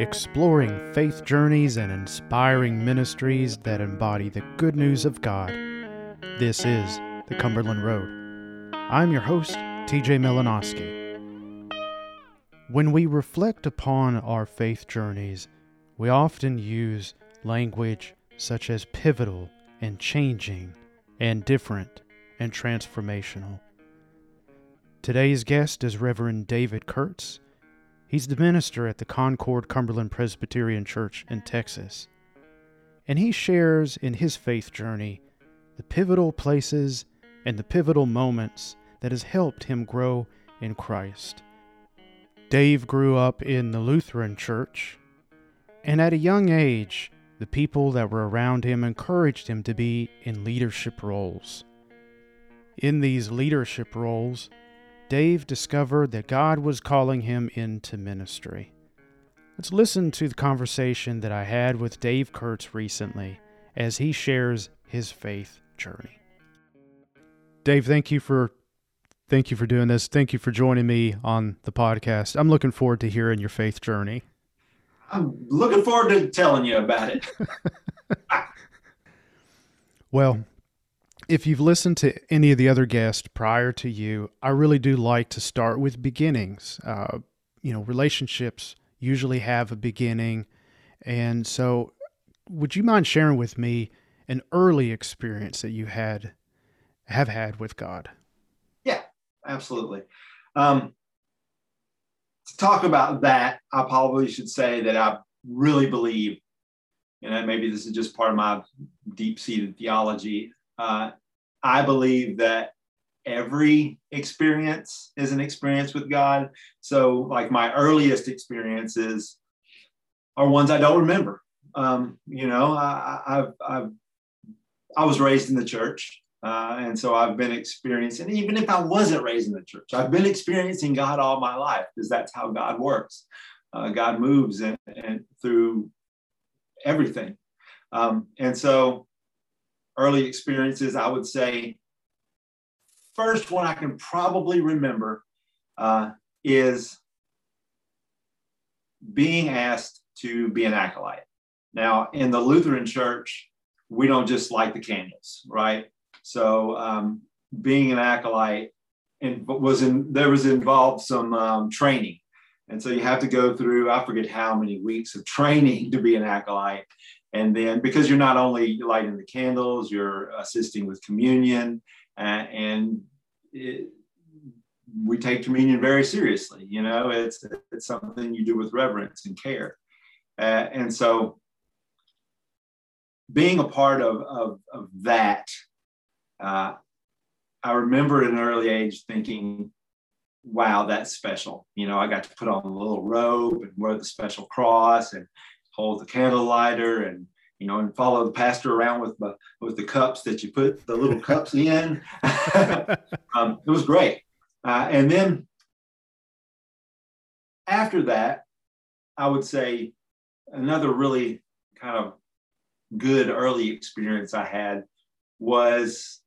exploring 0.00 0.94
faith 0.94 1.22
journeys 1.26 1.76
and 1.76 1.92
inspiring 1.92 2.82
ministries 2.82 3.58
that 3.58 3.82
embody 3.82 4.30
the 4.30 4.42
good 4.56 4.74
news 4.74 5.04
of 5.04 5.20
God. 5.20 5.50
This 6.38 6.64
is 6.64 6.98
the 7.28 7.36
Cumberland 7.38 7.84
Road. 7.84 8.08
I'm 8.72 9.12
your 9.12 9.20
host, 9.20 9.52
TJ 9.52 10.18
Milanowski. 10.18 11.70
When 12.70 12.92
we 12.92 13.04
reflect 13.04 13.66
upon 13.66 14.16
our 14.16 14.46
faith 14.46 14.88
journeys, 14.88 15.48
we 15.98 16.08
often 16.08 16.58
use 16.58 17.12
language 17.44 18.14
such 18.38 18.70
as 18.70 18.86
pivotal 18.94 19.50
and 19.82 19.98
changing 19.98 20.72
and 21.20 21.44
different 21.44 22.00
and 22.38 22.50
transformational. 22.50 23.60
Today's 25.02 25.44
guest 25.44 25.84
is 25.84 25.98
Reverend 25.98 26.46
David 26.46 26.86
Kurtz. 26.86 27.40
He's 28.10 28.26
the 28.26 28.34
minister 28.34 28.88
at 28.88 28.98
the 28.98 29.04
Concord 29.04 29.68
Cumberland 29.68 30.10
Presbyterian 30.10 30.84
Church 30.84 31.24
in 31.30 31.42
Texas. 31.42 32.08
And 33.06 33.20
he 33.20 33.30
shares 33.30 33.96
in 33.98 34.14
his 34.14 34.34
faith 34.34 34.72
journey 34.72 35.20
the 35.76 35.84
pivotal 35.84 36.32
places 36.32 37.04
and 37.46 37.56
the 37.56 37.62
pivotal 37.62 38.06
moments 38.06 38.74
that 38.98 39.12
has 39.12 39.22
helped 39.22 39.62
him 39.62 39.84
grow 39.84 40.26
in 40.60 40.74
Christ. 40.74 41.44
Dave 42.48 42.88
grew 42.88 43.16
up 43.16 43.42
in 43.42 43.70
the 43.70 43.78
Lutheran 43.78 44.34
Church, 44.34 44.98
and 45.84 46.00
at 46.00 46.12
a 46.12 46.18
young 46.18 46.48
age, 46.48 47.12
the 47.38 47.46
people 47.46 47.92
that 47.92 48.10
were 48.10 48.28
around 48.28 48.64
him 48.64 48.82
encouraged 48.82 49.46
him 49.46 49.62
to 49.62 49.72
be 49.72 50.10
in 50.24 50.42
leadership 50.42 51.04
roles. 51.04 51.62
In 52.76 53.02
these 53.02 53.30
leadership 53.30 53.94
roles, 53.94 54.50
Dave 55.10 55.44
discovered 55.44 56.12
that 56.12 56.28
God 56.28 56.60
was 56.60 56.78
calling 56.78 57.22
him 57.22 57.50
into 57.54 57.98
ministry. 57.98 58.72
Let's 59.58 59.72
listen 59.72 60.12
to 60.12 60.28
the 60.28 60.36
conversation 60.36 61.18
that 61.22 61.32
I 61.32 61.42
had 61.42 61.80
with 61.80 61.98
Dave 61.98 62.30
Kurtz 62.30 62.76
recently 62.76 63.40
as 63.74 63.98
he 63.98 64.12
shares 64.12 64.70
his 64.86 65.10
faith 65.10 65.58
journey. 65.76 66.20
Dave, 67.64 67.86
thank 67.86 68.12
you 68.12 68.20
for 68.20 68.52
thank 69.28 69.50
you 69.50 69.56
for 69.56 69.66
doing 69.66 69.88
this. 69.88 70.06
Thank 70.06 70.32
you 70.32 70.38
for 70.38 70.52
joining 70.52 70.86
me 70.86 71.16
on 71.24 71.56
the 71.64 71.72
podcast. 71.72 72.38
I'm 72.38 72.48
looking 72.48 72.70
forward 72.70 73.00
to 73.00 73.08
hearing 73.08 73.40
your 73.40 73.48
faith 73.48 73.80
journey. 73.80 74.22
I'm 75.10 75.34
looking 75.48 75.82
forward 75.82 76.10
to 76.10 76.28
telling 76.28 76.64
you 76.64 76.76
about 76.76 77.10
it. 77.10 77.26
well, 80.12 80.44
if 81.30 81.46
you've 81.46 81.60
listened 81.60 81.96
to 81.98 82.12
any 82.28 82.50
of 82.50 82.58
the 82.58 82.68
other 82.68 82.86
guests 82.86 83.28
prior 83.32 83.70
to 83.70 83.88
you, 83.88 84.30
I 84.42 84.48
really 84.48 84.80
do 84.80 84.96
like 84.96 85.28
to 85.30 85.40
start 85.40 85.78
with 85.78 86.02
beginnings. 86.02 86.80
Uh, 86.84 87.18
you 87.62 87.72
know, 87.72 87.82
relationships 87.82 88.74
usually 88.98 89.38
have 89.38 89.70
a 89.70 89.76
beginning. 89.76 90.46
And 91.02 91.46
so, 91.46 91.92
would 92.48 92.74
you 92.74 92.82
mind 92.82 93.06
sharing 93.06 93.36
with 93.36 93.56
me 93.56 93.92
an 94.26 94.42
early 94.50 94.90
experience 94.90 95.62
that 95.62 95.70
you 95.70 95.86
had 95.86 96.32
have 97.04 97.28
had 97.28 97.60
with 97.60 97.76
God? 97.76 98.10
Yeah, 98.82 99.02
absolutely. 99.46 100.02
Um, 100.56 100.94
to 102.48 102.56
talk 102.56 102.82
about 102.82 103.20
that, 103.20 103.60
I 103.72 103.84
probably 103.84 104.26
should 104.26 104.48
say 104.48 104.80
that 104.80 104.96
I 104.96 105.18
really 105.48 105.88
believe, 105.88 106.40
and 107.22 107.46
maybe 107.46 107.70
this 107.70 107.86
is 107.86 107.92
just 107.92 108.16
part 108.16 108.30
of 108.30 108.36
my 108.36 108.62
deep 109.14 109.38
seated 109.38 109.78
theology. 109.78 110.52
Uh, 110.76 111.12
I 111.62 111.82
believe 111.82 112.38
that 112.38 112.70
every 113.26 113.98
experience 114.10 115.12
is 115.16 115.32
an 115.32 115.40
experience 115.40 115.94
with 115.94 116.10
God. 116.10 116.50
So, 116.80 117.20
like 117.20 117.50
my 117.50 117.72
earliest 117.74 118.28
experiences 118.28 119.36
are 120.36 120.48
ones 120.48 120.70
I 120.70 120.78
don't 120.78 121.00
remember. 121.00 121.42
Um, 121.74 122.18
you 122.26 122.48
know, 122.48 122.72
I, 122.72 123.20
I've, 123.26 123.52
I've, 123.66 123.90
I 124.96 125.04
was 125.04 125.20
raised 125.20 125.50
in 125.50 125.56
the 125.56 125.64
church. 125.64 126.22
Uh, 126.42 126.76
and 126.80 126.98
so 126.98 127.14
I've 127.14 127.36
been 127.36 127.52
experiencing, 127.52 128.30
even 128.30 128.56
if 128.56 128.68
I 128.70 128.80
wasn't 128.80 129.22
raised 129.22 129.48
in 129.48 129.52
the 129.52 129.62
church, 129.62 129.92
I've 129.92 130.10
been 130.10 130.24
experiencing 130.24 130.94
God 130.94 131.18
all 131.18 131.38
my 131.38 131.54
life 131.54 131.84
because 131.94 132.08
that's 132.08 132.34
how 132.34 132.50
God 132.50 132.80
works. 132.80 133.26
Uh, 133.72 133.90
God 133.90 134.18
moves 134.18 134.62
and, 134.62 134.78
and 134.86 135.24
through 135.42 135.90
everything. 136.84 137.36
Um, 137.92 138.28
and 138.38 138.56
so 138.56 139.06
early 139.96 140.26
experiences, 140.26 140.96
I 140.96 141.08
would 141.08 141.26
say 141.26 141.78
first 143.14 143.50
one 143.50 143.66
I 143.66 143.74
can 143.74 143.96
probably 143.98 144.60
remember 144.60 145.24
uh, 145.76 146.10
is 146.44 146.98
being 149.12 149.48
asked 149.48 150.00
to 150.18 150.48
be 150.48 150.64
an 150.64 150.74
acolyte. 150.74 151.24
Now, 151.72 152.08
in 152.12 152.30
the 152.30 152.40
Lutheran 152.40 152.86
church, 152.86 153.48
we 153.88 154.06
don't 154.06 154.26
just 154.26 154.50
light 154.50 154.74
the 154.74 154.80
candles, 154.80 155.46
right? 155.48 155.86
So, 156.22 156.76
um, 156.76 157.22
being 157.60 157.90
an 157.92 157.98
acolyte 157.98 158.70
and 159.20 159.46
was 159.46 159.82
in 159.82 160.12
there 160.12 160.30
was 160.30 160.46
involved 160.46 161.04
some 161.04 161.34
um, 161.34 161.70
training, 161.70 162.18
and 162.68 162.82
so 162.82 162.90
you 162.90 163.00
have 163.00 163.20
to 163.20 163.26
go 163.26 163.56
through 163.56 163.90
I 163.90 164.04
forget 164.04 164.28
how 164.28 164.54
many 164.54 164.80
weeks 164.80 165.14
of 165.14 165.24
training 165.24 165.90
to 165.92 166.00
be 166.00 166.16
an 166.16 166.22
acolyte, 166.22 166.86
and 167.32 167.54
then 167.54 167.80
because 167.80 168.08
you're 168.08 168.18
not 168.18 168.36
only 168.36 168.78
lighting 168.78 169.16
the 169.16 169.24
candles, 169.24 169.90
you're 169.90 170.30
assisting 170.30 170.86
with 170.86 171.02
communion, 171.02 171.80
uh, 172.18 172.46
and 172.52 173.02
it, 173.52 173.88
we 175.04 175.16
take 175.16 175.44
communion 175.44 175.80
very 175.80 176.04
seriously. 176.04 176.66
You 176.68 176.82
know, 176.82 177.10
it's 177.10 177.44
it's 177.70 177.86
something 177.86 178.34
you 178.34 178.44
do 178.44 178.56
with 178.56 178.72
reverence 178.72 179.26
and 179.26 179.40
care, 179.40 179.76
uh, 180.38 180.66
and 180.72 180.92
so 180.92 181.38
being 183.32 183.60
a 183.60 183.68
part 183.68 184.02
of 184.02 184.22
of, 184.22 184.60
of 184.72 184.88
that, 185.02 185.46
uh, 186.40 186.74
I 187.62 187.72
remember 187.72 188.24
at 188.24 188.30
an 188.30 188.40
early 188.40 188.68
age 188.70 189.04
thinking, 189.04 189.70
"Wow, 190.42 190.86
that's 190.86 191.12
special." 191.12 191.64
You 191.76 191.86
know, 191.86 191.98
I 191.98 192.08
got 192.08 192.24
to 192.24 192.34
put 192.36 192.48
on 192.48 192.64
a 192.64 192.76
little 192.76 193.04
robe 193.04 193.62
and 193.62 193.72
wear 193.76 193.96
the 193.96 194.04
special 194.04 194.46
cross 194.46 195.12
and 195.12 195.28
hold 195.80 196.00
the 196.00 196.06
candle 196.06 196.44
lighter 196.44 197.04
and 197.04 197.26
you 197.58 197.66
know 197.66 197.78
and 197.78 197.94
follow 197.94 198.24
the 198.24 198.32
pastor 198.32 198.74
around 198.74 199.00
with 199.00 199.16
the 199.18 199.36
with 199.60 199.76
the 199.76 199.84
cups 199.84 200.22
that 200.22 200.42
you 200.42 200.52
put 200.52 200.86
the 200.86 200.96
little 200.96 201.20
cups 201.30 201.54
in. 201.54 202.00
Um, 203.32 203.60
it 203.64 203.70
was 203.70 203.84
great. 203.84 204.22
Uh, 204.64 204.88
and 204.90 205.08
then 205.08 205.46
after 207.68 208.02
that 208.02 208.42
i 209.16 209.28
would 209.28 209.44
say 209.44 209.92
another 210.52 210.92
really 210.92 211.40
kind 211.80 211.96
of 211.96 212.14
good 212.98 213.30
early 213.30 213.70
experience 213.70 214.34
i 214.34 214.44
had 214.44 214.82
was 215.38 216.20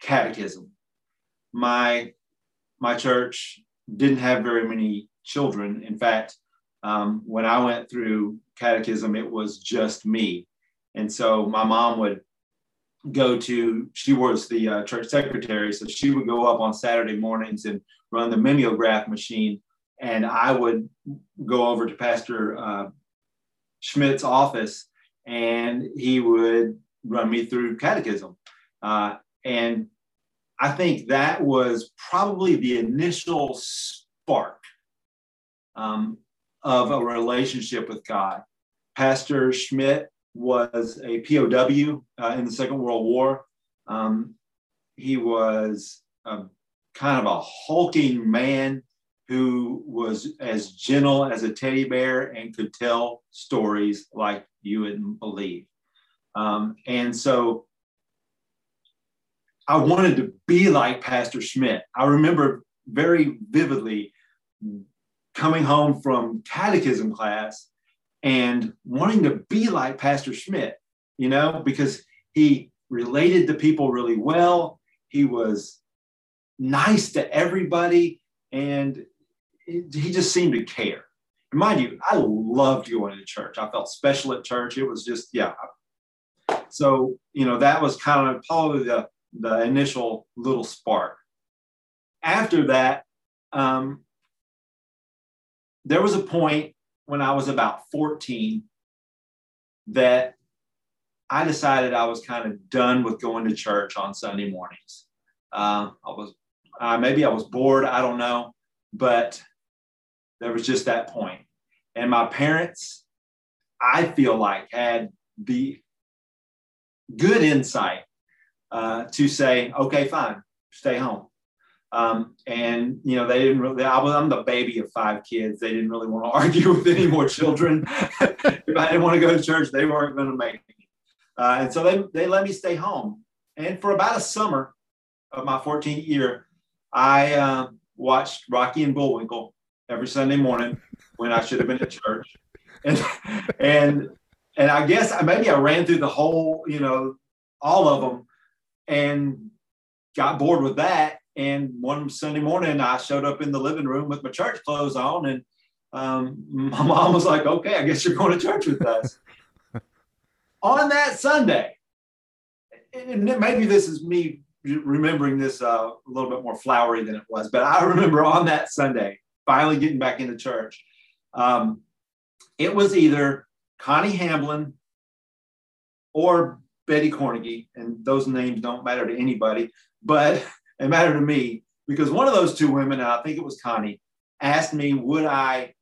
catechism. 0.00 0.70
My 1.52 2.12
my 2.80 2.94
church 2.94 3.60
didn't 3.94 4.18
have 4.18 4.44
very 4.44 4.66
many 4.66 5.08
children. 5.24 5.82
In 5.82 5.98
fact 5.98 6.36
um, 6.82 7.22
when 7.26 7.44
I 7.44 7.64
went 7.64 7.90
through 7.90 8.38
catechism, 8.56 9.16
it 9.16 9.28
was 9.30 9.58
just 9.58 10.06
me. 10.06 10.46
And 10.94 11.12
so 11.12 11.46
my 11.46 11.64
mom 11.64 11.98
would 12.00 12.20
go 13.12 13.38
to, 13.38 13.88
she 13.92 14.12
was 14.12 14.48
the 14.48 14.68
uh, 14.68 14.82
church 14.84 15.08
secretary. 15.08 15.72
So 15.72 15.86
she 15.86 16.10
would 16.10 16.26
go 16.26 16.46
up 16.46 16.60
on 16.60 16.72
Saturday 16.72 17.16
mornings 17.16 17.64
and 17.64 17.80
run 18.10 18.30
the 18.30 18.36
mimeograph 18.36 19.08
machine. 19.08 19.60
And 20.00 20.24
I 20.24 20.52
would 20.52 20.88
go 21.44 21.68
over 21.68 21.86
to 21.86 21.94
Pastor 21.94 22.56
uh, 22.56 22.90
Schmidt's 23.80 24.24
office 24.24 24.86
and 25.26 25.88
he 25.96 26.20
would 26.20 26.78
run 27.04 27.30
me 27.30 27.46
through 27.46 27.76
catechism. 27.76 28.36
Uh, 28.82 29.16
and 29.44 29.88
I 30.60 30.72
think 30.72 31.08
that 31.08 31.42
was 31.42 31.92
probably 32.10 32.56
the 32.56 32.78
initial 32.78 33.54
spark. 33.54 34.58
Um, 35.76 36.18
of 36.68 36.90
a 36.90 37.02
relationship 37.02 37.88
with 37.88 38.06
God. 38.06 38.42
Pastor 38.94 39.54
Schmidt 39.54 40.10
was 40.34 41.00
a 41.02 41.20
POW 41.20 42.04
uh, 42.18 42.36
in 42.38 42.44
the 42.44 42.52
Second 42.52 42.78
World 42.78 43.06
War. 43.06 43.46
Um, 43.86 44.34
he 44.96 45.16
was 45.16 46.02
a, 46.26 46.42
kind 46.94 47.26
of 47.26 47.32
a 47.32 47.40
hulking 47.40 48.30
man 48.30 48.82
who 49.28 49.82
was 49.86 50.34
as 50.40 50.72
gentle 50.72 51.24
as 51.24 51.42
a 51.42 51.54
teddy 51.54 51.84
bear 51.84 52.32
and 52.32 52.54
could 52.54 52.74
tell 52.74 53.22
stories 53.30 54.08
like 54.12 54.44
you 54.60 54.82
wouldn't 54.82 55.18
believe. 55.20 55.64
Um, 56.34 56.76
and 56.86 57.16
so 57.16 57.64
I 59.66 59.78
wanted 59.78 60.18
to 60.18 60.34
be 60.46 60.68
like 60.68 61.00
Pastor 61.00 61.40
Schmidt. 61.40 61.84
I 61.96 62.04
remember 62.04 62.62
very 62.86 63.38
vividly 63.50 64.12
coming 65.38 65.62
home 65.62 66.02
from 66.02 66.42
catechism 66.42 67.14
class 67.14 67.68
and 68.24 68.72
wanting 68.84 69.22
to 69.22 69.36
be 69.48 69.68
like 69.68 69.96
Pastor 69.96 70.34
Schmidt, 70.34 70.76
you 71.16 71.28
know, 71.28 71.62
because 71.64 72.02
he 72.32 72.72
related 72.90 73.46
to 73.46 73.54
people 73.54 73.92
really 73.92 74.16
well. 74.16 74.80
He 75.08 75.24
was 75.24 75.80
nice 76.58 77.12
to 77.12 77.32
everybody 77.32 78.20
and 78.50 79.06
he 79.64 80.10
just 80.10 80.32
seemed 80.32 80.54
to 80.54 80.64
care. 80.64 81.04
And 81.52 81.60
mind 81.60 81.80
you, 81.82 82.00
I 82.02 82.16
loved 82.16 82.90
going 82.90 83.16
to 83.16 83.24
church. 83.24 83.58
I 83.58 83.70
felt 83.70 83.88
special 83.88 84.32
at 84.32 84.42
church. 84.42 84.76
It 84.76 84.88
was 84.88 85.04
just, 85.04 85.28
yeah. 85.32 85.52
So, 86.68 87.14
you 87.32 87.46
know, 87.46 87.58
that 87.58 87.80
was 87.80 87.96
kind 87.96 88.34
of 88.34 88.42
probably 88.42 88.82
the, 88.82 89.08
the 89.38 89.62
initial 89.62 90.26
little 90.36 90.64
spark. 90.64 91.16
After 92.24 92.66
that, 92.66 93.04
um, 93.52 94.00
there 95.88 96.02
was 96.02 96.14
a 96.14 96.20
point 96.20 96.74
when 97.06 97.22
I 97.22 97.32
was 97.32 97.48
about 97.48 97.90
14 97.90 98.62
that 99.88 100.34
I 101.30 101.44
decided 101.44 101.94
I 101.94 102.04
was 102.04 102.20
kind 102.20 102.50
of 102.50 102.68
done 102.68 103.02
with 103.02 103.20
going 103.20 103.48
to 103.48 103.54
church 103.54 103.96
on 103.96 104.12
Sunday 104.12 104.50
mornings. 104.50 105.06
Uh, 105.50 105.90
I 106.04 106.10
was 106.10 106.34
uh, 106.78 106.98
maybe 106.98 107.24
I 107.24 107.28
was 107.28 107.44
bored, 107.44 107.84
I 107.84 108.02
don't 108.02 108.18
know, 108.18 108.54
but 108.92 109.42
there 110.40 110.52
was 110.52 110.66
just 110.66 110.84
that 110.84 111.08
point. 111.08 111.40
And 111.96 112.10
my 112.10 112.26
parents, 112.26 113.04
I 113.80 114.04
feel 114.04 114.36
like, 114.36 114.68
had 114.70 115.08
the 115.42 115.80
good 117.16 117.42
insight 117.42 118.00
uh, 118.70 119.04
to 119.12 119.26
say, 119.26 119.72
okay, 119.72 120.06
fine, 120.06 120.42
stay 120.70 120.98
home. 120.98 121.27
Um, 121.90 122.34
and 122.46 123.00
you 123.02 123.16
know, 123.16 123.26
they 123.26 123.38
didn't 123.38 123.60
really. 123.60 123.82
I 123.84 124.02
was, 124.02 124.14
I'm 124.14 124.28
the 124.28 124.42
baby 124.42 124.78
of 124.78 124.92
five 124.92 125.22
kids. 125.24 125.60
They 125.60 125.70
didn't 125.70 125.90
really 125.90 126.06
want 126.06 126.26
to 126.26 126.30
argue 126.38 126.74
with 126.74 126.86
any 126.86 127.06
more 127.06 127.28
children. 127.28 127.84
if 128.20 128.76
I 128.76 128.86
didn't 128.86 129.02
want 129.02 129.14
to 129.14 129.20
go 129.20 129.34
to 129.34 129.42
church, 129.42 129.70
they 129.70 129.86
weren't 129.86 130.16
going 130.16 130.30
to 130.30 130.36
make 130.36 130.54
me. 130.68 130.88
Uh, 131.36 131.58
and 131.60 131.72
so 131.72 131.82
they 131.82 132.04
they 132.12 132.26
let 132.26 132.44
me 132.44 132.52
stay 132.52 132.74
home. 132.74 133.24
And 133.56 133.80
for 133.80 133.92
about 133.92 134.16
a 134.16 134.20
summer 134.20 134.74
of 135.32 135.44
my 135.44 135.58
14th 135.58 136.06
year, 136.06 136.46
I 136.92 137.34
uh, 137.34 137.68
watched 137.96 138.44
Rocky 138.50 138.84
and 138.84 138.94
Bullwinkle 138.94 139.54
every 139.88 140.06
Sunday 140.06 140.36
morning 140.36 140.80
when 141.16 141.32
I 141.32 141.40
should 141.40 141.58
have 141.58 141.68
been 141.68 141.82
at 141.82 141.90
church, 141.90 142.36
and 142.84 143.02
and 143.58 144.10
and 144.58 144.70
I 144.70 144.86
guess 144.86 145.14
maybe 145.22 145.48
I 145.48 145.58
ran 145.58 145.86
through 145.86 145.98
the 145.98 146.08
whole, 146.08 146.64
you 146.66 146.80
know, 146.80 147.16
all 147.62 147.88
of 147.88 148.02
them, 148.02 148.26
and 148.86 149.50
got 150.14 150.38
bored 150.38 150.62
with 150.62 150.76
that 150.76 151.17
and 151.38 151.70
one 151.80 152.10
Sunday 152.10 152.40
morning, 152.40 152.80
I 152.80 152.96
showed 152.96 153.24
up 153.24 153.40
in 153.40 153.52
the 153.52 153.60
living 153.60 153.86
room 153.86 154.08
with 154.08 154.24
my 154.24 154.30
church 154.30 154.58
clothes 154.64 154.96
on, 154.96 155.24
and 155.24 155.44
um, 155.92 156.44
my 156.50 156.82
mom 156.82 157.14
was 157.14 157.24
like, 157.24 157.46
"Okay, 157.46 157.76
I 157.76 157.84
guess 157.84 158.04
you're 158.04 158.16
going 158.16 158.36
to 158.36 158.44
church 158.44 158.66
with 158.66 158.84
us." 158.84 159.18
on 160.62 160.88
that 160.88 161.18
Sunday, 161.18 161.76
and 162.92 163.24
maybe 163.24 163.66
this 163.66 163.88
is 163.88 164.04
me 164.04 164.42
remembering 164.64 165.38
this 165.38 165.62
uh, 165.62 165.90
a 165.90 166.10
little 166.10 166.28
bit 166.28 166.42
more 166.42 166.56
flowery 166.56 167.04
than 167.04 167.14
it 167.14 167.22
was, 167.30 167.48
but 167.50 167.62
I 167.62 167.84
remember 167.84 168.24
on 168.24 168.46
that 168.46 168.70
Sunday 168.70 169.20
finally 169.46 169.78
getting 169.78 169.98
back 169.98 170.20
into 170.20 170.36
church. 170.36 170.84
Um, 171.32 171.82
it 172.58 172.74
was 172.74 172.96
either 172.96 173.46
Connie 173.78 174.10
Hamblin 174.10 174.74
or 176.12 176.58
Betty 176.86 177.10
Cornegy, 177.10 177.68
and 177.76 178.04
those 178.04 178.26
names 178.26 178.60
don't 178.60 178.84
matter 178.84 179.06
to 179.06 179.16
anybody, 179.16 179.70
but 180.02 180.44
it 180.78 180.88
mattered 180.88 181.14
to 181.14 181.20
me 181.20 181.64
because 181.86 182.10
one 182.10 182.28
of 182.28 182.34
those 182.34 182.56
two 182.56 182.70
women, 182.70 183.00
I 183.00 183.22
think 183.22 183.38
it 183.38 183.44
was 183.44 183.60
Connie, 183.60 184.00
asked 184.40 184.74
me, 184.74 184.94
would 184.94 185.24
I 185.24 185.74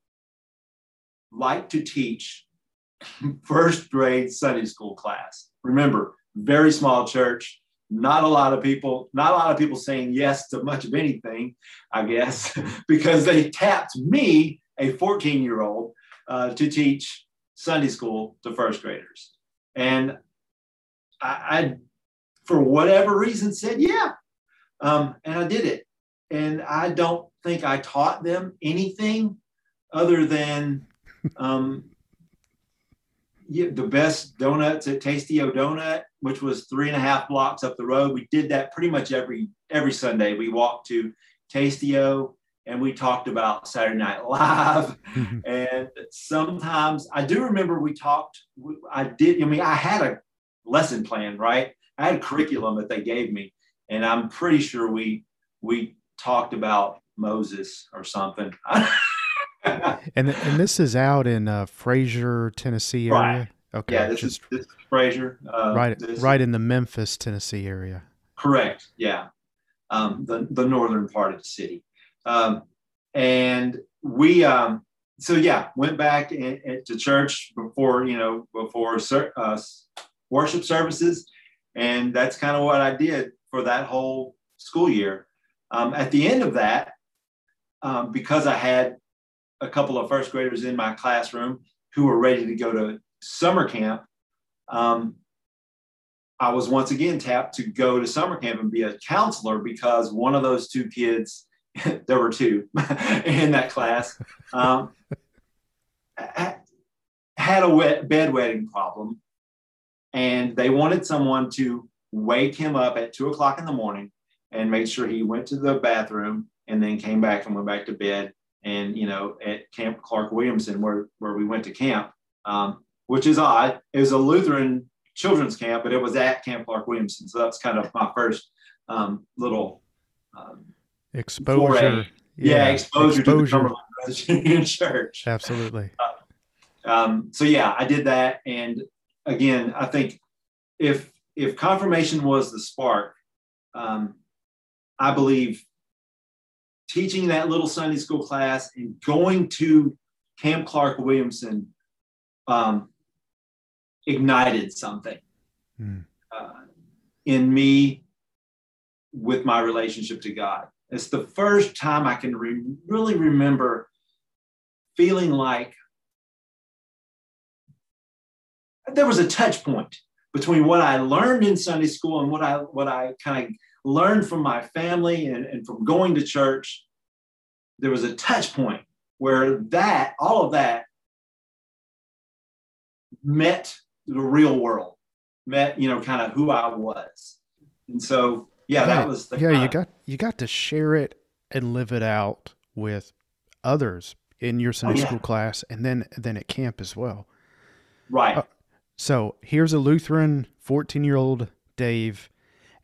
like 1.32 1.69
to 1.70 1.82
teach 1.82 2.46
first 3.44 3.90
grade 3.90 4.32
Sunday 4.32 4.64
school 4.64 4.94
class? 4.94 5.48
Remember, 5.62 6.14
very 6.37 6.72
small 6.72 7.06
church, 7.06 7.60
not 7.90 8.25
a 8.25 8.28
lot 8.28 8.52
of 8.52 8.62
people, 8.62 9.10
not 9.12 9.32
a 9.32 9.37
lot 9.37 9.50
of 9.50 9.58
people 9.58 9.76
saying 9.76 10.12
yes 10.12 10.48
to 10.48 10.62
much 10.62 10.84
of 10.84 10.94
anything, 10.94 11.54
I 11.93 12.04
guess, 12.04 12.56
because 12.88 13.25
they 13.25 13.50
tapped 13.50 13.96
me, 13.96 14.60
a 14.78 14.93
14 14.93 15.43
year 15.43 15.62
old, 15.62 15.93
uh, 16.28 16.50
to 16.54 16.69
teach 16.70 17.26
Sunday 17.54 17.88
school 17.88 18.37
to 18.43 18.52
first 18.52 18.82
graders. 18.82 19.32
And 19.75 20.19
I, 21.20 21.28
I, 21.28 21.75
for 22.44 22.60
whatever 22.60 23.19
reason, 23.19 23.52
said, 23.52 23.81
yeah, 23.81 24.12
um, 24.81 25.17
and 25.25 25.38
I 25.38 25.46
did 25.46 25.64
it. 25.64 25.87
And 26.31 26.62
I 26.62 26.90
don't 26.90 27.28
think 27.44 27.64
I 27.64 27.78
taught 27.78 28.25
them 28.25 28.56
anything 28.62 29.37
other 29.93 30.26
than 30.26 30.87
um, 31.37 31.84
yeah, 33.49 33.69
the 33.73 33.87
best 33.87 34.37
donuts 34.38 34.88
at 34.88 35.00
Tastio 35.00 35.55
Donut, 35.55 36.02
which 36.20 36.43
was 36.43 36.67
three 36.67 36.88
and 36.88 36.96
a 36.96 37.00
half 37.00 37.28
blocks 37.28 37.62
up 37.62 37.76
the 37.76 37.87
road. 37.87 38.12
We 38.12 38.26
did 38.31 38.49
that 38.50 38.73
pretty 38.73 38.90
much 38.90 39.12
every 39.12 39.49
every 39.70 39.93
Sunday. 39.93 40.34
We 40.34 40.49
walked 40.49 40.88
to 40.88 41.12
Tastio 41.52 42.34
and 42.67 42.81
we 42.81 42.93
talked 42.93 43.29
about 43.29 43.69
Saturday 43.69 43.99
Night 43.99 44.26
Live. 44.29 44.96
and 45.44 45.88
sometimes 46.11 47.08
I 47.12 47.25
do 47.25 47.44
remember 47.44 47.79
we 47.79 47.94
talked. 47.94 48.43
I 48.90 49.05
did. 49.05 49.40
I 49.40 49.46
mean, 49.46 49.61
I 49.61 49.75
had 49.75 50.02
a 50.02 50.19
lesson 50.64 51.05
plan, 51.05 51.38
right? 51.38 51.72
I 51.99 52.06
had 52.06 52.17
a 52.17 52.20
curriculum 52.20 52.76
that 52.76 52.88
they 52.88 53.00
gave 53.00 53.32
me, 53.32 53.55
and 53.88 54.05
I'm 54.05 54.29
pretty 54.29 54.59
sure 54.59 54.91
we 54.91 55.25
we 55.61 55.97
talked 56.21 56.55
about 56.55 57.00
Moses 57.17 57.88
or 57.93 58.05
something. 58.05 58.53
and 59.65 60.31
and 60.31 60.61
this 60.61 60.79
is 60.81 60.94
out 60.97 61.27
in 61.27 61.49
uh, 61.49 61.67
Frayser, 61.67 62.55
Tennessee 62.56 63.09
area. 63.09 63.21
Right. 63.21 63.49
Okay. 63.75 63.94
Yeah, 63.94 64.06
this 64.06 64.21
just, 64.21 64.43
is 64.43 64.49
this 64.50 64.61
is 64.61 64.73
Frayser. 64.91 65.38
Uh, 65.53 65.75
right, 65.75 65.97
right 66.19 66.41
in 66.41 66.53
the 66.53 66.59
Memphis, 66.59 67.17
Tennessee 67.17 67.67
area. 67.67 68.03
Correct. 68.37 68.88
Yeah, 68.97 69.29
um, 69.91 70.25
the 70.27 70.47
the 70.50 70.67
northern 70.67 71.09
part 71.09 71.35
of 71.35 71.39
the 71.39 71.49
city, 71.49 71.85
um, 72.25 72.62
and 73.15 73.81
we. 74.03 74.44
Um, 74.44 74.82
so 75.19 75.32
yeah, 75.32 75.69
went 75.77 75.97
back 75.97 76.31
in, 76.31 76.61
in, 76.62 76.85
to 76.85 76.97
church 76.97 77.53
before 77.56 78.05
you 78.05 78.19
know 78.19 78.47
before 78.53 78.99
uh, 79.37 79.59
worship 80.29 80.65
services, 80.65 81.31
and 81.75 82.12
that's 82.12 82.37
kind 82.37 82.55
of 82.55 82.65
what 82.65 82.82
I 82.82 82.94
did 82.94 83.32
for 83.56 83.62
that 83.62 83.87
whole 83.87 84.37
school 84.58 84.91
year. 84.91 85.26
Um, 85.70 85.94
at 85.94 86.11
the 86.11 86.29
end 86.29 86.43
of 86.43 86.55
that, 86.55 86.93
um, 87.81 88.12
because 88.12 88.47
I 88.47 88.55
had 88.55 88.97
a 89.62 89.69
couple 89.69 89.97
of 89.97 90.11
first 90.11 90.31
graders 90.31 90.64
in 90.64 90.76
my 90.76 90.93
classroom 90.93 91.61
who 91.94 92.05
were 92.05 92.19
ready 92.19 92.44
to 92.44 92.55
go 92.55 92.70
to 92.70 92.99
summer 93.23 93.67
camp, 93.67 94.05
um, 94.69 95.14
I 96.38 96.53
was 96.53 96.69
once 96.69 96.91
again 96.91 97.19
tapped 97.19 97.55
to 97.55 97.62
go 97.62 97.99
to 97.99 98.06
summer 98.06 98.37
camp 98.37 98.61
and 98.61 98.70
be 98.70 98.82
a 98.82 98.99
counselor 98.99 99.61
because 99.61 100.12
one 100.12 100.35
of 100.35 100.43
those 100.43 100.69
two 100.69 100.88
kids, 100.88 101.47
there 102.06 102.19
were 102.19 102.31
two 102.31 102.69
in 103.25 103.53
that 103.53 103.70
class, 103.70 104.20
um, 104.53 104.91
had 106.19 107.63
a 107.63 107.69
wet 107.70 108.06
bedwetting 108.06 108.69
problem. 108.70 109.22
And 110.13 110.55
they 110.55 110.69
wanted 110.69 111.06
someone 111.06 111.48
to 111.53 111.89
wake 112.13 112.55
him 112.55 112.77
up 112.77 112.96
at 112.96 113.13
two 113.13 113.29
o'clock 113.29 113.58
in 113.58 113.65
the 113.65 113.72
morning 113.72 114.10
and 114.53 114.70
make 114.70 114.86
sure 114.86 115.06
he 115.06 115.22
went 115.22 115.46
to 115.46 115.56
the 115.56 115.75
bathroom 115.75 116.48
and 116.69 116.82
then 116.82 116.98
came 116.98 117.20
back 117.20 117.46
and 117.46 117.55
went 117.55 117.67
back 117.67 117.86
to 117.86 117.93
bed. 117.93 118.32
And, 118.65 118.96
you 118.96 119.06
know, 119.06 119.36
at 119.44 119.70
Camp 119.72 120.03
Clark 120.03 120.32
Williamson, 120.32 120.81
where, 120.81 121.06
where 121.19 121.34
we 121.34 121.44
went 121.44 121.65
to 121.65 121.70
camp, 121.70 122.10
um, 122.44 122.84
which 123.06 123.27
is 123.27 123.39
odd. 123.39 123.81
It 123.93 124.01
was 124.01 124.13
a 124.13 124.19
Lutheran 124.19 124.91
children's 125.15 125.56
camp, 125.56 125.84
but 125.84 125.93
it 125.93 125.98
was 125.98 126.17
at 126.17 126.44
Camp 126.44 126.67
Clark 126.67 126.86
Williamson. 126.86 127.29
So 127.29 127.39
that's 127.39 127.58
kind 127.58 127.79
of 127.79 127.93
my 127.94 128.10
first 128.15 128.51
um, 128.89 129.27
little 129.36 129.82
um, 130.36 130.65
exposure. 131.15 132.06
Yeah, 132.36 132.56
yeah, 132.56 132.67
exposure, 132.69 133.20
exposure. 133.20 133.46
to 133.46 133.75
the 134.06 134.15
Cumberland 134.27 134.67
Church. 134.67 135.25
Absolutely. 135.27 135.91
Uh, 135.98 136.91
um, 136.91 137.29
so 137.32 137.44
yeah, 137.44 137.75
I 137.77 137.84
did 137.84 138.06
that, 138.06 138.41
and 138.46 138.82
again, 139.25 139.72
I 139.75 139.86
think 139.86 140.20
if 140.79 141.10
if 141.36 141.55
confirmation 141.55 142.24
was 142.24 142.50
the 142.50 142.58
spark, 142.58 143.14
um, 143.74 144.14
I 144.98 145.12
believe 145.12 145.62
teaching 146.88 147.28
that 147.28 147.48
little 147.48 147.66
Sunday 147.66 147.98
school 147.98 148.26
class 148.26 148.70
and 148.74 148.94
going 149.05 149.48
to 149.50 149.96
Camp 150.40 150.66
Clark 150.66 150.98
Williamson 150.98 151.69
um, 152.48 152.88
ignited 154.06 154.72
something 154.72 155.19
mm. 155.81 156.05
uh, 156.32 156.52
in 157.26 157.52
me 157.52 158.05
with 159.12 159.44
my 159.44 159.60
relationship 159.60 160.22
to 160.22 160.32
God. 160.32 160.69
It's 160.90 161.08
the 161.08 161.24
first 161.24 161.76
time 161.76 162.06
I 162.06 162.14
can 162.14 162.36
re- 162.36 162.62
really 162.86 163.16
remember 163.16 163.88
feeling 164.96 165.31
like 165.31 165.74
there 168.94 169.06
was 169.06 169.19
a 169.19 169.26
touch 169.26 169.64
point 169.64 169.96
between 170.36 170.66
what 170.66 170.82
I 170.82 170.98
learned 170.98 171.44
in 171.44 171.56
Sunday 171.56 171.86
school 171.86 172.20
and 172.20 172.31
what 172.31 172.43
I 172.43 172.58
what 172.58 172.88
I 172.88 173.14
kind 173.24 173.46
of 173.46 173.52
learned 173.84 174.28
from 174.28 174.43
my 174.43 174.60
family 174.60 175.26
and, 175.26 175.46
and 175.46 175.66
from 175.66 175.84
going 175.84 176.14
to 176.16 176.22
church, 176.22 176.84
there 177.78 177.90
was 177.90 178.05
a 178.05 178.14
touch 178.14 178.52
point 178.52 178.82
where 179.19 179.58
that, 179.70 180.14
all 180.19 180.44
of 180.44 180.52
that 180.52 180.84
met 183.24 183.74
the 184.06 184.20
real 184.20 184.58
world, 184.58 184.94
met, 185.46 185.81
you 185.81 185.88
know, 185.88 186.00
kind 186.00 186.20
of 186.20 186.32
who 186.32 186.50
I 186.50 186.74
was. 186.74 187.38
And 187.88 188.02
so 188.02 188.48
yeah, 188.69 188.84
that 188.84 189.08
was 189.08 189.28
the 189.28 189.38
Yeah, 189.38 189.62
you 189.62 189.69
got 189.69 189.88
you 190.05 190.16
got 190.16 190.38
to 190.38 190.46
share 190.46 190.94
it 190.94 191.19
and 191.50 191.72
live 191.72 191.93
it 191.93 192.02
out 192.02 192.55
with 192.74 193.12
others 193.64 194.16
in 194.38 194.60
your 194.60 194.74
Sunday 194.74 194.98
Oh, 194.98 195.02
yeah. 195.02 195.06
school 195.06 195.19
class, 195.19 195.64
and 195.70 195.84
then 195.84 196.06
then 196.16 196.36
at 196.36 196.46
camp 196.46 196.81
as 196.81 196.94
well. 196.94 197.26
Right. 198.10 198.36
Uh, 198.36 198.43
So 198.96 199.36
here's 199.43 199.74
a 199.74 199.79
Lutheran 199.79 200.46
14 200.58 201.05
year 201.05 201.17
old 201.17 201.48
Dave 201.76 202.31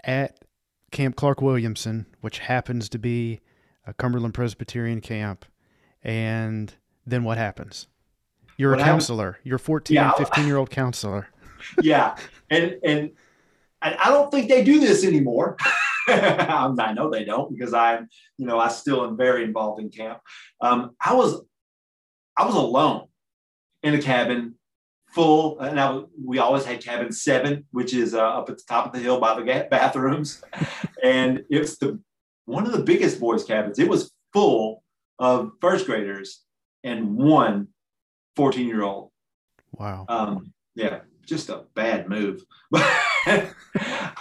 at 0.05 0.45
Camp 0.91 1.17
Clark 1.17 1.41
Williamson, 1.41 2.07
which 2.21 2.39
happens 2.39 2.89
to 2.91 2.99
be 2.99 3.41
a 3.87 3.95
Cumberland 3.95 4.35
Presbyterian 4.35 5.01
camp. 5.01 5.47
And 6.03 6.75
then 7.07 7.25
what 7.25 7.39
happens? 7.39 7.87
You're 8.59 8.73
What 8.73 8.81
a 8.81 8.85
counselor. 8.85 9.39
You're 9.43 9.59
14 9.59 9.95
yeah, 9.95 10.13
15 10.13 10.47
year 10.47 10.59
old 10.59 10.71
counselor. 10.71 11.29
yeah. 11.83 12.17
And, 12.51 12.77
and, 12.85 13.11
and 13.81 13.97
I 13.99 14.11
don't 14.11 14.31
think 14.31 14.51
they 14.51 14.63
do 14.63 14.79
this 14.79 15.05
anymore. 15.05 15.57
I 16.09 16.93
know 16.95 17.11
they 17.11 17.25
don't 17.25 17.51
because 17.51 17.73
I'm, 17.73 18.09
you 18.37 18.47
know, 18.47 18.59
I 18.59 18.69
still 18.69 19.05
am 19.07 19.17
very 19.17 19.45
involved 19.45 19.81
in 19.81 19.89
camp. 19.89 20.19
Um, 20.61 20.95
I 21.01 21.15
was, 21.15 21.43
I 22.37 22.45
was 22.45 22.55
alone 22.55 23.07
in 23.83 23.95
a 23.95 24.03
cabin 24.03 24.57
full, 25.13 25.61
and 25.61 25.79
I 25.79 26.01
we 26.23 26.39
always 26.39 26.65
had 26.65 26.83
cabin 26.83 27.13
seven, 27.13 27.65
which 27.71 27.95
is 27.95 28.15
uh, 28.15 28.23
up 28.23 28.51
at 28.51 28.59
the 28.59 28.65
top 28.69 28.87
of 28.87 28.93
the 28.93 28.99
hill 28.99 29.21
by 29.21 29.39
the 29.39 29.67
bathrooms, 29.71 30.43
and 31.03 31.45
it's 31.51 31.79
the 31.79 32.01
one 32.45 32.67
of 32.67 32.73
the 32.73 32.83
biggest 32.83 33.21
boys' 33.21 33.45
cabins. 33.45 33.79
It 33.79 33.89
was 33.89 34.13
full 34.33 34.83
of 35.19 35.53
first 35.61 35.87
graders 35.87 36.43
and 36.85 37.17
one 37.17 37.69
14 38.37 38.67
year 38.67 38.83
old. 38.83 39.11
Wow. 39.73 40.05
Um, 40.09 40.53
yeah, 40.75 41.01
just 41.27 41.49
a 41.49 41.65
bad 41.75 42.09
move. 42.09 42.43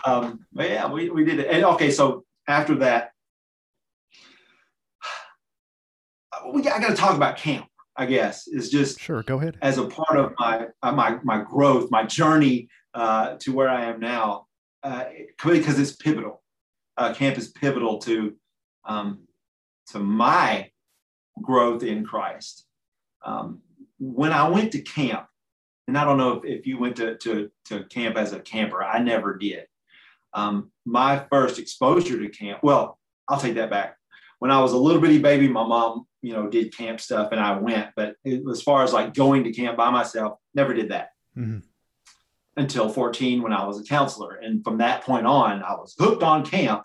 um, 0.06 0.46
but 0.54 0.70
yeah, 0.70 0.92
we, 0.92 1.10
we 1.10 1.26
did 1.26 1.40
it. 1.40 1.48
And 1.50 1.64
okay, 1.66 1.92
so 1.92 2.26
after 2.48 2.76
that, 2.76 3.12
we 6.54 6.62
I 6.68 6.80
got 6.80 6.90
to 6.90 6.96
talk 6.96 7.16
about 7.16 7.38
camp. 7.38 7.66
I 8.02 8.06
guess 8.08 8.48
is 8.48 8.72
just 8.72 9.00
Sure. 9.00 9.22
Go 9.22 9.38
ahead. 9.38 9.58
as 9.62 9.78
a 9.78 9.86
part 9.86 10.18
of 10.18 10.34
my 10.40 10.68
uh, 10.82 10.92
my 10.92 11.20
my 11.24 11.44
growth, 11.44 11.92
my 11.92 12.04
journey 12.04 12.68
uh, 12.96 13.36
to 13.42 13.54
where 13.54 13.70
I 13.70 13.86
am 13.86 14.00
now, 14.00 14.48
uh, 14.82 15.06
because 15.46 15.78
it's 15.78 15.96
pivotal. 15.96 16.42
Uh, 16.98 17.14
camp 17.14 17.38
is 17.38 17.50
pivotal 17.50 18.00
to 18.00 18.36
um, 18.86 19.28
to 19.92 20.00
my 20.00 20.72
growth 21.42 21.84
in 21.84 22.04
Christ. 22.04 22.66
Um, 23.24 23.62
when 24.00 24.32
I 24.32 24.50
went 24.50 24.72
to 24.72 24.82
camp, 24.82 25.28
and 25.88 25.96
I 25.96 26.04
don't 26.04 26.18
know 26.18 26.34
if, 26.38 26.46
if 26.46 26.66
you 26.66 26.80
went 26.80 26.96
to, 26.96 27.18
to, 27.18 27.52
to 27.66 27.84
camp 27.86 28.18
as 28.18 28.34
a 28.34 28.40
camper, 28.40 28.84
I 28.84 29.00
never 29.00 29.38
did. 29.38 29.66
Um, 30.34 30.72
my 30.86 31.24
first 31.30 31.60
exposure 31.60 32.20
to 32.20 32.30
camp, 32.30 32.62
well, 32.64 32.98
I'll 33.28 33.40
take 33.40 33.56
that 33.56 33.70
back. 33.70 33.98
When 34.40 34.50
I 34.50 34.60
was 34.60 34.74
a 34.74 34.78
little 34.78 35.02
bitty 35.02 35.20
baby, 35.20 35.48
my 35.48 35.66
mom, 35.66 36.08
you 36.22 36.34
know, 36.34 36.48
did 36.48 36.76
camp 36.76 37.00
stuff 37.02 37.30
and 37.32 37.40
I 37.42 37.58
went, 37.58 37.90
but 37.96 38.16
it, 38.24 38.44
as 38.50 38.62
far 38.62 38.84
as 38.84 38.94
like 38.94 39.14
going 39.14 39.44
to 39.46 39.52
camp 39.52 39.78
by 39.78 39.90
myself, 39.90 40.38
never 40.54 40.74
did 40.74 40.90
that 40.90 41.10
Mhm. 41.38 41.64
until 42.58 42.90
14 42.90 43.42
when 43.42 43.54
I 43.54 43.66
was 43.66 43.80
a 43.80 43.84
counselor. 43.84 44.36
And 44.36 44.64
from 44.64 44.78
that 44.78 45.04
point 45.04 45.26
on, 45.26 45.64
I 45.64 45.74
was 45.74 45.96
hooked 45.98 46.24
on 46.24 46.46
camp 46.46 46.84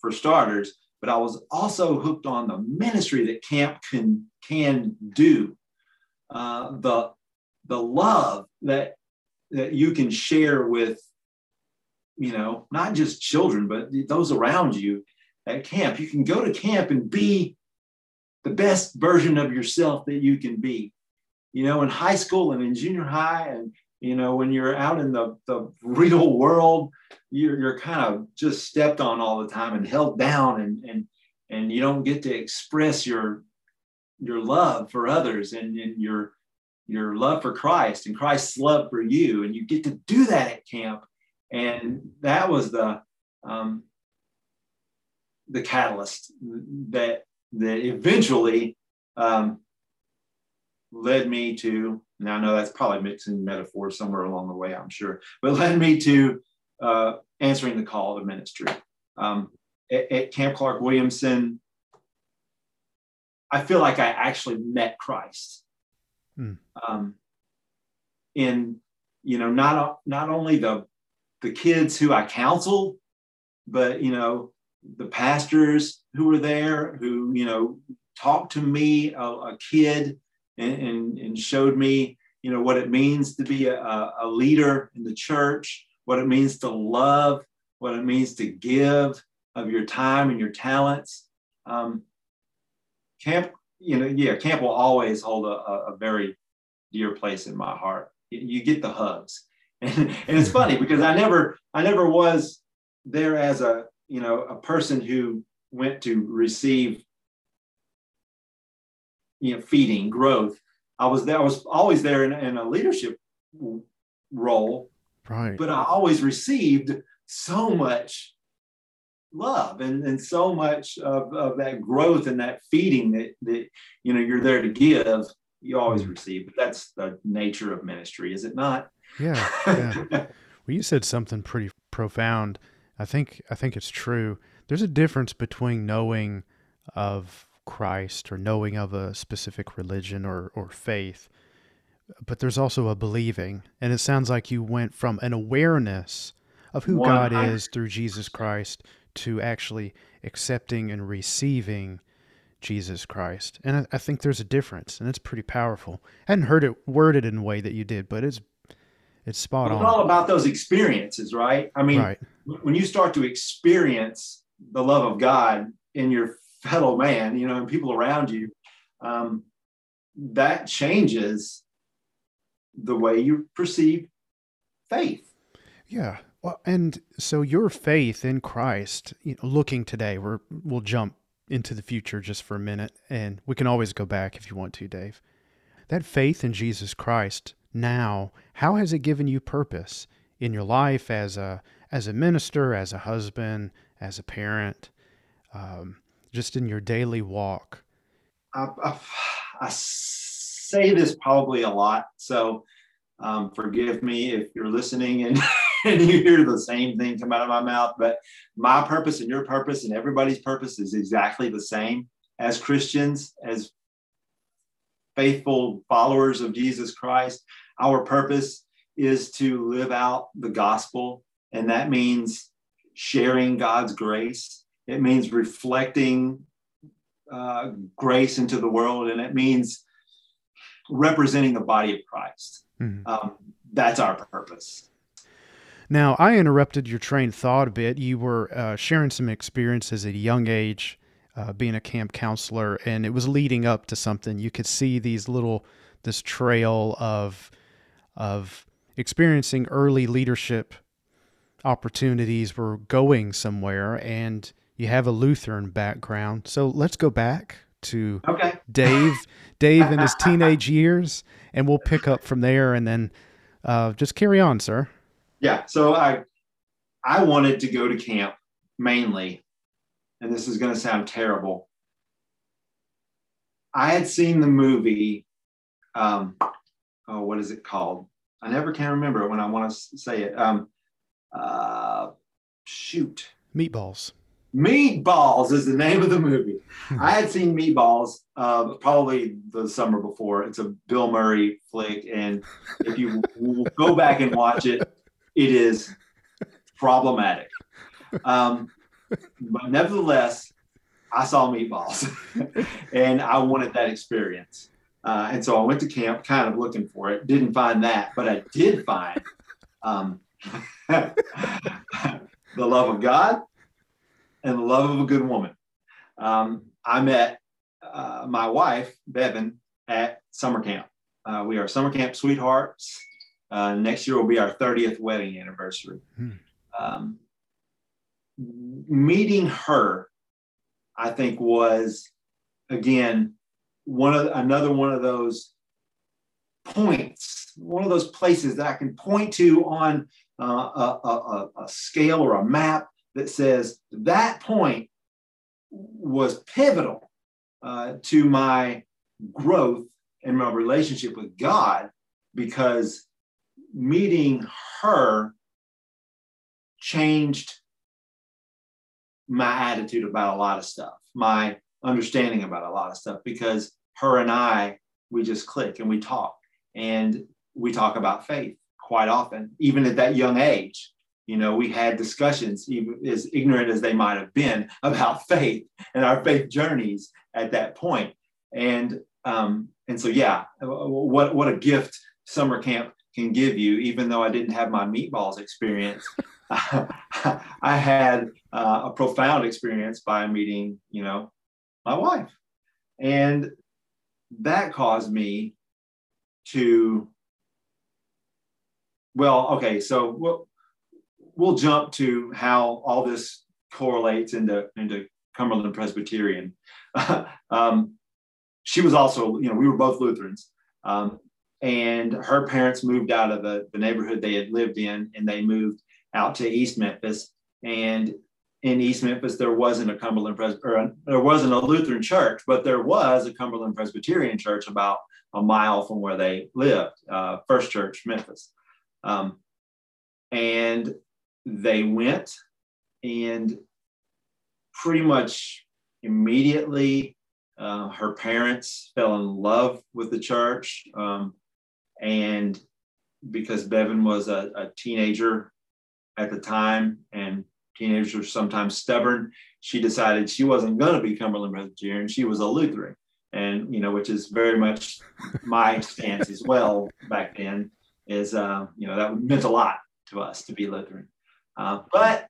for 0.00 0.12
starters, 0.12 0.74
but 1.00 1.10
I 1.10 1.16
was 1.16 1.42
also 1.50 1.98
hooked 1.98 2.26
on 2.26 2.48
the 2.48 2.58
ministry 2.58 3.26
that 3.26 3.42
camp 3.44 3.78
can 3.90 4.30
can 4.46 4.96
do. 5.14 5.56
Uh, 6.30 6.78
the 6.78 7.12
the 7.66 7.80
love 7.82 8.46
that 8.62 8.94
that 9.50 9.72
you 9.72 9.92
can 9.92 10.10
share 10.10 10.66
with 10.68 11.00
you 12.16 12.32
know 12.32 12.66
not 12.70 12.94
just 12.94 13.20
children 13.22 13.68
but 13.68 13.90
those 14.08 14.32
around 14.32 14.74
you 14.74 15.04
at 15.46 15.64
camp 15.64 16.00
you 16.00 16.08
can 16.08 16.24
go 16.24 16.44
to 16.44 16.52
camp 16.52 16.90
and 16.90 17.10
be 17.10 17.56
the 18.46 18.54
best 18.54 18.94
version 18.94 19.38
of 19.38 19.52
yourself 19.52 20.06
that 20.06 20.22
you 20.22 20.38
can 20.38 20.56
be. 20.60 20.92
You 21.52 21.64
know 21.64 21.82
in 21.82 21.88
high 21.88 22.14
school 22.14 22.52
and 22.52 22.62
in 22.62 22.74
junior 22.74 23.02
high 23.02 23.48
and 23.48 23.72
you 24.00 24.14
know 24.14 24.36
when 24.36 24.52
you're 24.52 24.76
out 24.76 25.00
in 25.00 25.10
the, 25.10 25.36
the 25.46 25.72
real 25.82 26.36
world 26.36 26.92
you're, 27.30 27.58
you're 27.58 27.78
kind 27.78 28.14
of 28.14 28.26
just 28.36 28.68
stepped 28.68 29.00
on 29.00 29.20
all 29.20 29.42
the 29.42 29.48
time 29.48 29.74
and 29.74 29.88
held 29.88 30.18
down 30.18 30.60
and 30.60 30.84
and 30.84 31.06
and 31.50 31.72
you 31.72 31.80
don't 31.80 32.04
get 32.04 32.22
to 32.22 32.34
express 32.34 33.06
your 33.06 33.42
your 34.20 34.40
love 34.40 34.90
for 34.90 35.08
others 35.08 35.52
and, 35.52 35.76
and 35.78 36.00
your 36.00 36.32
your 36.86 37.16
love 37.16 37.42
for 37.42 37.52
Christ 37.52 38.06
and 38.06 38.16
Christ's 38.16 38.58
love 38.58 38.90
for 38.90 39.02
you. 39.02 39.42
And 39.42 39.56
you 39.56 39.66
get 39.66 39.84
to 39.84 39.98
do 40.06 40.26
that 40.26 40.52
at 40.52 40.68
camp. 40.68 41.02
And 41.52 42.10
that 42.20 42.48
was 42.48 42.70
the 42.70 43.02
um, 43.44 43.84
the 45.48 45.62
catalyst 45.62 46.32
that 46.90 47.25
that 47.58 47.78
eventually 47.78 48.76
um, 49.16 49.60
led 50.92 51.28
me 51.28 51.56
to 51.56 52.02
now 52.18 52.36
I 52.36 52.40
know 52.40 52.56
that's 52.56 52.72
probably 52.72 53.02
mixing 53.02 53.44
metaphors 53.44 53.98
somewhere 53.98 54.22
along 54.22 54.48
the 54.48 54.54
way 54.54 54.74
I'm 54.74 54.88
sure 54.88 55.20
but 55.42 55.54
led 55.54 55.78
me 55.78 55.98
to 56.00 56.42
uh, 56.80 57.12
answering 57.40 57.76
the 57.76 57.82
call 57.82 58.18
to 58.18 58.24
ministry 58.24 58.68
um, 59.16 59.50
at, 59.90 60.10
at 60.12 60.32
Camp 60.32 60.56
Clark 60.56 60.80
Williamson 60.80 61.60
I 63.50 63.62
feel 63.62 63.78
like 63.78 63.98
I 63.98 64.06
actually 64.06 64.56
met 64.58 64.98
Christ 64.98 65.64
Hmm. 66.36 66.52
um, 66.86 67.14
in 68.34 68.76
you 69.24 69.38
know 69.38 69.50
not 69.50 69.98
not 70.04 70.28
only 70.28 70.58
the 70.58 70.84
the 71.40 71.50
kids 71.50 71.98
who 71.98 72.12
I 72.12 72.26
counseled, 72.26 72.96
but 73.66 74.02
you 74.02 74.12
know 74.12 74.52
the 74.96 75.06
pastors 75.06 76.02
who 76.14 76.26
were 76.26 76.38
there 76.38 76.96
who 76.96 77.32
you 77.34 77.44
know 77.44 77.78
talked 78.18 78.52
to 78.52 78.60
me 78.60 79.12
a, 79.14 79.22
a 79.22 79.58
kid 79.58 80.18
and, 80.58 80.72
and 80.74 81.18
and 81.18 81.38
showed 81.38 81.76
me 81.76 82.16
you 82.46 82.52
know 82.52 82.62
what 82.62 82.78
it 82.78 82.88
means 82.88 83.34
to 83.34 83.42
be 83.42 83.66
a, 83.66 84.12
a 84.20 84.28
leader 84.28 84.92
in 84.94 85.02
the 85.02 85.12
church, 85.12 85.84
what 86.04 86.20
it 86.20 86.28
means 86.28 86.58
to 86.58 86.68
love, 86.68 87.42
what 87.80 87.94
it 87.94 88.04
means 88.04 88.36
to 88.36 88.46
give 88.46 89.20
of 89.56 89.68
your 89.68 89.84
time 89.84 90.30
and 90.30 90.38
your 90.38 90.50
talents. 90.50 91.26
Um, 91.66 92.02
camp, 93.20 93.50
you 93.80 93.98
know, 93.98 94.06
yeah, 94.06 94.36
camp 94.36 94.62
will 94.62 94.68
always 94.68 95.22
hold 95.22 95.46
a, 95.46 95.58
a, 95.92 95.96
very 95.96 96.36
dear 96.92 97.16
place 97.16 97.48
in 97.48 97.56
my 97.56 97.76
heart. 97.76 98.12
You 98.30 98.62
get 98.62 98.80
the 98.80 98.92
hugs, 98.92 99.42
and, 99.80 99.92
and 100.28 100.38
it's 100.38 100.48
funny 100.48 100.76
because 100.76 101.00
I 101.00 101.16
never, 101.16 101.58
I 101.74 101.82
never 101.82 102.08
was 102.08 102.60
there 103.04 103.36
as 103.36 103.60
a, 103.60 103.86
you 104.08 104.20
know, 104.20 104.42
a 104.42 104.56
person 104.56 105.00
who 105.00 105.44
went 105.70 106.02
to 106.02 106.24
receive, 106.28 107.02
you 109.40 109.54
know, 109.56 109.60
feeding, 109.60 110.10
growth. 110.10 110.58
I 110.98 111.06
was 111.08 111.24
there. 111.24 111.38
I 111.38 111.42
was 111.42 111.64
always 111.66 112.02
there 112.02 112.24
in, 112.24 112.32
in 112.32 112.56
a 112.56 112.68
leadership 112.68 113.18
role, 114.32 114.90
Right. 115.28 115.56
but 115.56 115.68
I 115.68 115.84
always 115.84 116.22
received 116.22 116.94
so 117.26 117.70
much 117.70 118.34
love 119.32 119.80
and, 119.80 120.04
and 120.06 120.20
so 120.22 120.54
much 120.54 120.96
of, 120.98 121.34
of 121.34 121.58
that 121.58 121.82
growth 121.82 122.26
and 122.26 122.40
that 122.40 122.60
feeding 122.70 123.10
that, 123.12 123.34
that 123.42 123.66
you 124.02 124.14
know 124.14 124.20
you're 124.20 124.40
there 124.40 124.62
to 124.62 124.68
give 124.70 125.26
you 125.60 125.78
always 125.78 126.02
Mm. 126.04 126.10
receive 126.10 126.46
but 126.46 126.54
that's 126.56 126.92
the 126.92 127.18
nature 127.24 127.72
of 127.74 127.84
ministry 127.84 128.32
is 128.32 128.44
it 128.44 128.54
not 128.54 128.88
yeah. 129.20 129.48
Yeah. 129.66 129.94
Well, 130.66 130.74
you 130.74 130.82
said 130.82 131.04
something 131.04 131.42
pretty 131.42 131.70
profound. 131.92 132.58
I 132.98 133.04
think 133.04 133.42
I 133.50 133.54
think 133.54 133.76
it's 133.76 133.90
true. 133.90 134.38
There's 134.68 134.82
a 134.82 134.88
difference 134.88 135.32
between 135.32 135.86
knowing 135.86 136.44
of 136.94 137.46
Christ 137.64 138.30
or 138.32 138.38
knowing 138.38 138.76
of 138.76 138.94
a 138.94 139.14
specific 139.14 139.76
religion 139.76 140.24
or, 140.24 140.50
or 140.54 140.70
faith, 140.70 141.28
but 142.24 142.38
there's 142.38 142.58
also 142.58 142.88
a 142.88 142.94
believing. 142.94 143.62
And 143.80 143.92
it 143.92 143.98
sounds 143.98 144.30
like 144.30 144.50
you 144.50 144.62
went 144.62 144.94
from 144.94 145.18
an 145.22 145.32
awareness 145.32 146.32
of 146.72 146.84
who 146.84 147.02
God 147.04 147.32
100. 147.32 147.52
is 147.52 147.68
through 147.68 147.88
Jesus 147.88 148.28
Christ 148.28 148.82
to 149.16 149.40
actually 149.40 149.94
accepting 150.22 150.90
and 150.90 151.08
receiving 151.08 152.00
Jesus 152.60 153.06
Christ. 153.06 153.58
And 153.64 153.76
I, 153.78 153.86
I 153.92 153.98
think 153.98 154.22
there's 154.22 154.40
a 154.40 154.44
difference, 154.44 155.00
and 155.00 155.08
it's 155.08 155.18
pretty 155.18 155.42
powerful. 155.42 156.02
I 156.28 156.32
hadn't 156.32 156.46
heard 156.46 156.64
it 156.64 156.74
worded 156.86 157.24
in 157.24 157.38
a 157.38 157.42
way 157.42 157.60
that 157.60 157.74
you 157.74 157.84
did, 157.84 158.08
but 158.08 158.24
it's 158.24 158.40
it's 159.26 159.38
spot 159.38 159.70
it's 159.70 159.78
on. 159.78 159.84
all 159.84 160.02
about 160.02 160.26
those 160.26 160.46
experiences 160.46 161.34
right 161.34 161.70
i 161.74 161.82
mean 161.82 162.00
right. 162.00 162.18
when 162.62 162.74
you 162.74 162.84
start 162.84 163.12
to 163.14 163.24
experience 163.24 164.44
the 164.72 164.82
love 164.82 165.04
of 165.04 165.18
god 165.18 165.66
in 165.94 166.10
your 166.10 166.36
fellow 166.62 166.96
man 166.96 167.38
you 167.38 167.46
know 167.46 167.56
and 167.56 167.68
people 167.68 167.92
around 167.92 168.30
you 168.30 168.50
um, 169.00 169.44
that 170.16 170.66
changes 170.66 171.62
the 172.82 172.96
way 172.96 173.18
you 173.18 173.48
perceive 173.54 174.08
faith 174.88 175.34
Yeah. 175.88 176.18
Well, 176.42 176.60
and 176.64 177.00
so 177.18 177.42
your 177.42 177.68
faith 177.70 178.24
in 178.24 178.40
Christ, 178.40 179.14
you 179.22 179.36
know, 179.42 179.48
looking 179.48 179.84
today, 179.84 180.18
we're 180.18 180.40
we'll 180.50 180.80
jump 180.80 181.14
into 181.48 181.74
the 181.74 181.82
future 181.82 182.20
just 182.20 182.42
for 182.42 182.54
a 182.56 182.60
minute, 182.60 182.92
and 183.08 183.40
we 183.46 183.54
can 183.54 183.66
always 183.66 183.92
go 183.92 184.04
back 184.04 184.36
if 184.36 184.50
you 184.50 184.56
want 184.56 184.72
to, 184.74 184.88
Dave. 184.88 185.20
That 185.88 186.04
faith 186.04 186.44
in 186.44 186.52
Jesus 186.52 186.94
Christ 186.94 187.54
now, 187.76 188.32
how 188.54 188.76
has 188.76 188.92
it 188.92 189.00
given 189.00 189.28
you 189.28 189.40
purpose 189.40 190.06
in 190.40 190.52
your 190.52 190.64
life 190.64 191.10
as 191.10 191.36
a 191.36 191.62
as 191.92 192.08
a 192.08 192.12
minister, 192.12 192.74
as 192.74 192.92
a 192.92 192.98
husband, 192.98 193.70
as 194.00 194.18
a 194.18 194.22
parent, 194.22 194.90
um, 195.54 195.98
just 196.32 196.56
in 196.56 196.68
your 196.68 196.80
daily 196.80 197.22
walk? 197.22 197.84
I, 198.54 198.66
I, 198.82 198.98
I 199.60 199.68
say 199.70 200.92
this 200.94 201.16
probably 201.20 201.62
a 201.62 201.70
lot, 201.70 202.06
so 202.16 202.64
um, 203.18 203.50
forgive 203.52 204.02
me 204.02 204.32
if 204.32 204.48
you're 204.54 204.68
listening 204.68 205.24
and, 205.24 205.38
and 205.84 206.00
you 206.00 206.22
hear 206.22 206.44
the 206.44 206.58
same 206.58 206.98
thing 206.98 207.18
come 207.18 207.32
out 207.32 207.42
of 207.42 207.48
my 207.48 207.62
mouth. 207.62 207.94
But 207.98 208.18
my 208.56 208.82
purpose 208.82 209.20
and 209.20 209.28
your 209.28 209.44
purpose 209.44 209.84
and 209.84 209.94
everybody's 209.94 210.40
purpose 210.40 210.78
is 210.78 210.94
exactly 210.94 211.48
the 211.48 211.60
same 211.60 212.08
as 212.38 212.60
Christians, 212.60 213.34
as 213.44 213.70
faithful 215.14 215.82
followers 215.88 216.40
of 216.40 216.52
Jesus 216.52 216.94
Christ. 216.94 217.42
Our 217.80 218.04
purpose 218.04 218.64
is 218.96 219.30
to 219.32 219.68
live 219.68 219.92
out 219.92 220.28
the 220.34 220.48
gospel, 220.48 221.22
and 221.52 221.68
that 221.70 221.90
means 221.90 222.50
sharing 222.94 223.58
God's 223.58 223.92
grace. 223.92 224.64
It 224.86 225.02
means 225.02 225.32
reflecting 225.32 226.46
uh, 227.30 227.72
grace 227.96 228.38
into 228.38 228.58
the 228.58 228.68
world, 228.68 229.10
and 229.10 229.20
it 229.20 229.34
means 229.34 229.84
representing 230.88 231.54
the 231.54 231.60
body 231.60 231.92
of 231.94 232.00
Christ. 232.10 232.64
Mm-hmm. 232.80 233.06
Um, 233.06 233.36
that's 233.72 234.00
our 234.00 234.14
purpose. 234.14 234.88
Now, 235.88 236.16
I 236.18 236.36
interrupted 236.36 236.88
your 236.88 236.98
train 236.98 237.28
of 237.28 237.34
thought 237.34 237.68
a 237.68 237.70
bit. 237.70 237.98
You 237.98 238.18
were 238.18 238.50
uh, 238.56 238.76
sharing 238.76 239.10
some 239.10 239.28
experiences 239.28 240.06
at 240.06 240.14
a 240.14 240.18
young 240.18 240.48
age, 240.48 240.98
uh, 241.36 241.52
being 241.52 241.74
a 241.74 241.80
camp 241.80 242.12
counselor, 242.12 242.76
and 242.84 243.04
it 243.04 243.10
was 243.10 243.28
leading 243.28 243.66
up 243.66 243.86
to 243.86 243.96
something. 243.96 244.38
You 244.38 244.50
could 244.50 244.66
see 244.66 244.98
these 244.98 245.28
little, 245.28 245.64
this 246.02 246.22
trail 246.22 246.96
of, 246.98 247.50
of 248.16 248.66
experiencing 248.96 249.66
early 249.70 250.06
leadership 250.06 250.74
opportunities 251.64 252.56
were 252.56 252.78
going 252.78 253.32
somewhere, 253.32 253.96
and 254.04 254.52
you 254.76 254.86
have 254.86 255.06
a 255.06 255.10
Lutheran 255.10 255.70
background. 255.70 256.46
So 256.46 256.68
let's 256.68 256.96
go 256.96 257.10
back 257.10 257.56
to 257.82 258.20
okay. 258.28 258.54
Dave, 258.70 259.14
Dave 259.58 259.90
in 259.90 259.98
his 259.98 260.14
teenage 260.14 260.68
years, 260.68 261.24
and 261.52 261.68
we'll 261.68 261.78
pick 261.78 262.08
up 262.08 262.22
from 262.22 262.40
there, 262.40 262.74
and 262.74 262.86
then 262.86 263.10
uh, 263.64 263.92
just 263.92 264.14
carry 264.14 264.40
on, 264.40 264.60
sir. 264.60 264.88
Yeah. 265.40 265.66
So 265.66 265.94
I, 265.94 266.24
I 267.04 267.24
wanted 267.24 267.60
to 267.60 267.68
go 267.68 267.88
to 267.88 267.96
camp 267.96 268.34
mainly, 268.78 269.44
and 270.20 270.32
this 270.32 270.48
is 270.48 270.58
going 270.58 270.72
to 270.72 270.80
sound 270.80 271.08
terrible. 271.08 271.68
I 273.74 273.92
had 273.92 274.08
seen 274.08 274.40
the 274.40 274.46
movie. 274.46 275.26
Um, 275.94 276.36
oh, 277.08 277.22
what 277.22 277.38
is 277.38 277.50
it 277.50 277.64
called? 277.64 278.06
I 278.42 278.50
never 278.50 278.72
can 278.72 278.90
remember 278.90 279.22
it 279.24 279.30
when 279.30 279.40
I 279.40 279.46
want 279.46 279.70
to 279.70 279.98
say 279.98 280.24
it. 280.24 280.38
Um, 280.38 280.68
uh, 281.32 282.10
shoot. 282.64 283.28
Meatballs. 283.54 284.12
Meatballs 284.54 285.52
is 285.52 285.66
the 285.66 285.76
name 285.76 286.02
of 286.02 286.10
the 286.10 286.18
movie. 286.18 286.60
Hmm. 286.88 287.00
I 287.00 287.10
had 287.10 287.30
seen 287.30 287.56
Meatballs 287.56 288.20
uh, 288.36 288.74
probably 288.74 289.36
the 289.50 289.68
summer 289.68 290.00
before. 290.00 290.44
It's 290.44 290.58
a 290.58 290.74
Bill 290.88 291.10
Murray 291.10 291.60
flick, 291.70 292.06
and 292.12 292.42
if 292.80 292.98
you 292.98 293.22
go 293.76 293.94
back 293.94 294.20
and 294.20 294.34
watch 294.34 294.64
it, 294.66 294.80
it 295.34 295.50
is 295.50 295.94
problematic. 296.76 297.48
Um, 298.24 298.68
but 299.40 299.70
nevertheless, 299.70 300.52
I 301.12 301.24
saw 301.26 301.50
Meatballs, 301.50 302.10
and 302.92 303.20
I 303.20 303.38
wanted 303.38 303.74
that 303.74 303.90
experience. 303.90 304.70
Uh, 305.06 305.28
and 305.30 305.44
so 305.44 305.56
I 305.56 305.62
went 305.62 305.78
to 305.80 305.86
camp, 305.86 306.24
kind 306.24 306.52
of 306.52 306.58
looking 306.58 306.88
for 306.88 307.10
it. 307.10 307.28
Didn't 307.28 307.52
find 307.52 307.84
that, 307.84 308.10
but 308.16 308.28
I 308.28 308.42
did 308.52 308.84
find 308.84 309.22
um, 309.84 310.20
the 310.88 311.12
love 312.56 312.92
of 312.92 313.00
God 313.00 313.42
and 314.42 314.58
the 314.58 314.62
love 314.62 314.90
of 314.90 314.98
a 314.98 315.04
good 315.04 315.22
woman. 315.22 315.56
Um, 316.18 316.62
I 316.84 317.00
met 317.02 317.38
uh, 317.80 318.26
my 318.28 318.48
wife, 318.48 318.96
Bevan, 319.06 319.60
at 319.86 320.22
summer 320.32 320.60
camp. 320.60 320.88
Uh, 321.24 321.44
we 321.46 321.58
are 321.58 321.68
summer 321.68 321.92
camp 321.92 322.16
sweethearts. 322.16 323.00
Uh, 323.48 323.76
next 323.76 324.08
year 324.08 324.16
will 324.16 324.26
be 324.26 324.40
our 324.40 324.54
30th 324.54 324.98
wedding 324.98 325.38
anniversary. 325.38 326.00
Hmm. 326.16 326.30
Um, 326.76 327.18
meeting 328.36 329.46
her, 329.46 330.08
I 330.96 331.10
think, 331.10 331.38
was 331.38 332.10
again 332.70 333.35
one 333.86 334.14
of 334.14 334.26
another 334.34 334.72
one 334.72 334.92
of 334.92 335.00
those 335.00 335.52
points, 336.64 337.52
one 337.56 337.84
of 337.84 337.90
those 337.90 338.08
places 338.08 338.56
that 338.56 338.66
I 338.66 338.74
can 338.74 338.94
point 338.94 339.32
to 339.34 339.64
on 339.64 340.08
uh, 340.40 340.44
a, 341.04 341.08
a, 341.08 341.48
a, 341.64 341.68
scale 341.68 342.20
or 342.20 342.34
a 342.34 342.44
map 342.44 342.88
that 343.14 343.30
says 343.30 343.78
that 343.92 344.40
point 344.40 344.90
was 345.70 346.42
pivotal 346.42 347.10
uh, 347.62 347.94
to 348.02 348.24
my 348.24 348.82
growth 349.32 349.86
and 350.24 350.36
my 350.36 350.50
relationship 350.50 351.16
with 351.16 351.38
God 351.38 351.88
because 352.34 353.06
meeting 353.72 354.46
her 354.82 355.32
changed 356.78 357.54
my 359.28 359.72
attitude 359.72 360.04
about 360.04 360.36
a 360.36 360.38
lot 360.38 360.58
of 360.58 360.64
stuff, 360.64 360.94
my 361.14 361.56
understanding 361.82 362.42
about 362.42 362.64
a 362.64 362.70
lot 362.70 362.90
of 362.90 362.96
stuff, 362.96 363.20
because 363.24 363.72
her 363.96 364.18
and 364.18 364.30
I, 364.30 364.78
we 365.10 365.22
just 365.22 365.46
click 365.46 365.78
and 365.78 365.88
we 365.88 366.00
talk 366.00 366.36
and 366.74 367.24
we 367.54 367.72
talk 367.72 367.96
about 367.96 368.26
faith 368.26 368.56
quite 368.80 369.08
often, 369.08 369.52
even 369.58 369.86
at 369.86 369.96
that 369.96 370.16
young 370.16 370.38
age 370.38 370.92
you 371.26 371.36
know, 371.36 371.56
we 371.56 371.68
had 371.68 371.96
discussions, 371.96 372.68
even 372.68 373.00
as 373.06 373.28
ignorant 373.32 373.68
as 373.68 373.80
they 373.80 373.92
might 373.92 374.16
have 374.16 374.32
been, 374.32 374.68
about 374.82 375.26
faith 375.26 375.66
and 375.94 376.04
our 376.04 376.22
faith 376.24 376.48
journeys 376.48 377.10
at 377.34 377.52
that 377.52 377.74
point. 377.74 378.14
And 378.52 379.00
um, 379.24 379.68
and 379.88 380.00
so, 380.00 380.08
yeah, 380.08 380.44
what 380.60 381.34
what 381.34 381.48
a 381.48 381.56
gift 381.56 381.98
summer 382.26 382.62
camp 382.62 382.92
can 383.14 383.32
give 383.32 383.58
you. 383.58 383.78
Even 383.78 384.08
though 384.08 384.22
I 384.22 384.30
didn't 384.30 384.52
have 384.52 384.70
my 384.70 384.84
meatballs 384.84 385.40
experience, 385.40 386.06
I 386.50 387.40
had 387.62 388.28
uh, 388.52 388.82
a 388.84 388.90
profound 388.90 389.44
experience 389.44 390.00
by 390.00 390.26
meeting, 390.28 390.78
you 390.90 391.02
know, 391.02 391.32
my 391.84 391.94
wife, 391.94 392.30
and 393.00 393.50
that 394.40 394.72
caused 394.72 395.12
me 395.12 395.54
to. 396.48 397.08
Well, 399.14 399.48
okay, 399.52 399.80
so 399.80 400.12
what 400.12 400.42
we'll 401.34 401.54
jump 401.54 401.92
to 401.92 402.32
how 402.32 402.82
all 402.84 403.04
this 403.04 403.44
correlates 403.72 404.34
into 404.34 404.68
into 404.76 405.06
Cumberland 405.36 405.74
Presbyterian. 405.74 406.54
um, 407.50 407.94
she 408.64 408.80
was 408.80 408.94
also, 408.94 409.38
you 409.38 409.48
know, 409.48 409.54
we 409.54 409.68
were 409.68 409.76
both 409.76 410.00
Lutherans, 410.00 410.50
um, 410.82 411.20
and 411.62 412.12
her 412.12 412.46
parents 412.46 412.82
moved 412.82 413.10
out 413.10 413.30
of 413.30 413.42
the, 413.42 413.68
the 413.72 413.78
neighborhood 413.78 414.20
they 414.20 414.34
had 414.34 414.50
lived 414.50 414.78
in, 414.78 415.10
and 415.14 415.28
they 415.28 415.42
moved 415.42 415.82
out 416.14 416.34
to 416.36 416.48
East 416.48 416.78
Memphis. 416.78 417.32
And 417.62 418.14
in 418.66 418.80
East 418.80 419.04
Memphis, 419.04 419.36
there 419.36 419.52
wasn't 419.52 419.92
a 419.92 419.94
Cumberland 419.94 420.36
Pres- 420.36 420.58
or 420.64 420.74
a, 420.74 420.92
there 421.06 421.20
wasn't 421.20 421.52
a 421.52 421.58
Lutheran 421.58 422.02
church, 422.02 422.42
but 422.48 422.64
there 422.64 422.82
was 422.82 423.24
a 423.24 423.32
Cumberland 423.32 423.76
Presbyterian 423.76 424.36
church 424.36 424.66
about 424.66 424.98
a 425.34 425.40
mile 425.40 425.82
from 425.82 426.00
where 426.00 426.16
they 426.16 426.48
lived, 426.52 426.96
uh, 427.08 427.38
First 427.46 427.70
Church, 427.70 428.02
Memphis. 428.06 428.52
Um, 429.04 429.38
and 430.32 430.96
they 431.44 431.84
went 431.84 432.34
and 433.04 433.56
pretty 434.74 435.02
much 435.02 435.64
immediately 436.02 437.16
uh, 437.58 437.88
her 437.90 438.14
parents 438.14 438.90
fell 438.96 439.14
in 439.14 439.28
love 439.28 439.80
with 439.94 440.10
the 440.10 440.18
church 440.18 440.84
um, 440.96 441.34
and 442.02 442.58
because 443.30 443.64
bevan 443.64 444.04
was 444.04 444.28
a, 444.28 444.50
a, 444.56 444.70
teenager 444.76 445.52
at 446.18 446.30
the 446.30 446.38
time 446.38 446.98
and 447.12 447.44
teenagers 447.76 448.14
are 448.14 448.24
sometimes 448.24 448.76
stubborn. 448.76 449.32
She 449.60 449.80
decided 449.80 450.30
she 450.30 450.44
wasn't 450.44 450.78
going 450.78 450.94
to 450.94 451.00
be 451.00 451.16
cumberland 451.16 451.54
presbyterian 451.54 452.02
and 452.02 452.10
she 452.10 452.24
was 452.24 452.40
a 452.40 452.46
lutheran. 452.46 452.96
And 453.32 453.74
you 453.74 453.80
know 453.80 453.90
which 453.90 454.08
is 454.08 454.28
very 454.28 454.58
much 454.58 455.00
my 455.42 455.80
stance 455.80 456.30
as 456.30 456.42
well 456.42 456.88
back 457.08 457.36
then 457.36 457.70
is 458.06 458.34
uh, 458.34 458.66
you 458.76 458.86
know 458.86 458.96
that 458.96 459.20
meant 459.20 459.44
a 459.44 459.48
lot 459.48 459.78
to 460.10 460.20
us 460.20 460.44
to 460.44 460.52
be 460.52 460.68
lutheran. 460.68 461.08
Uh, 461.56 461.80
but 461.92 462.28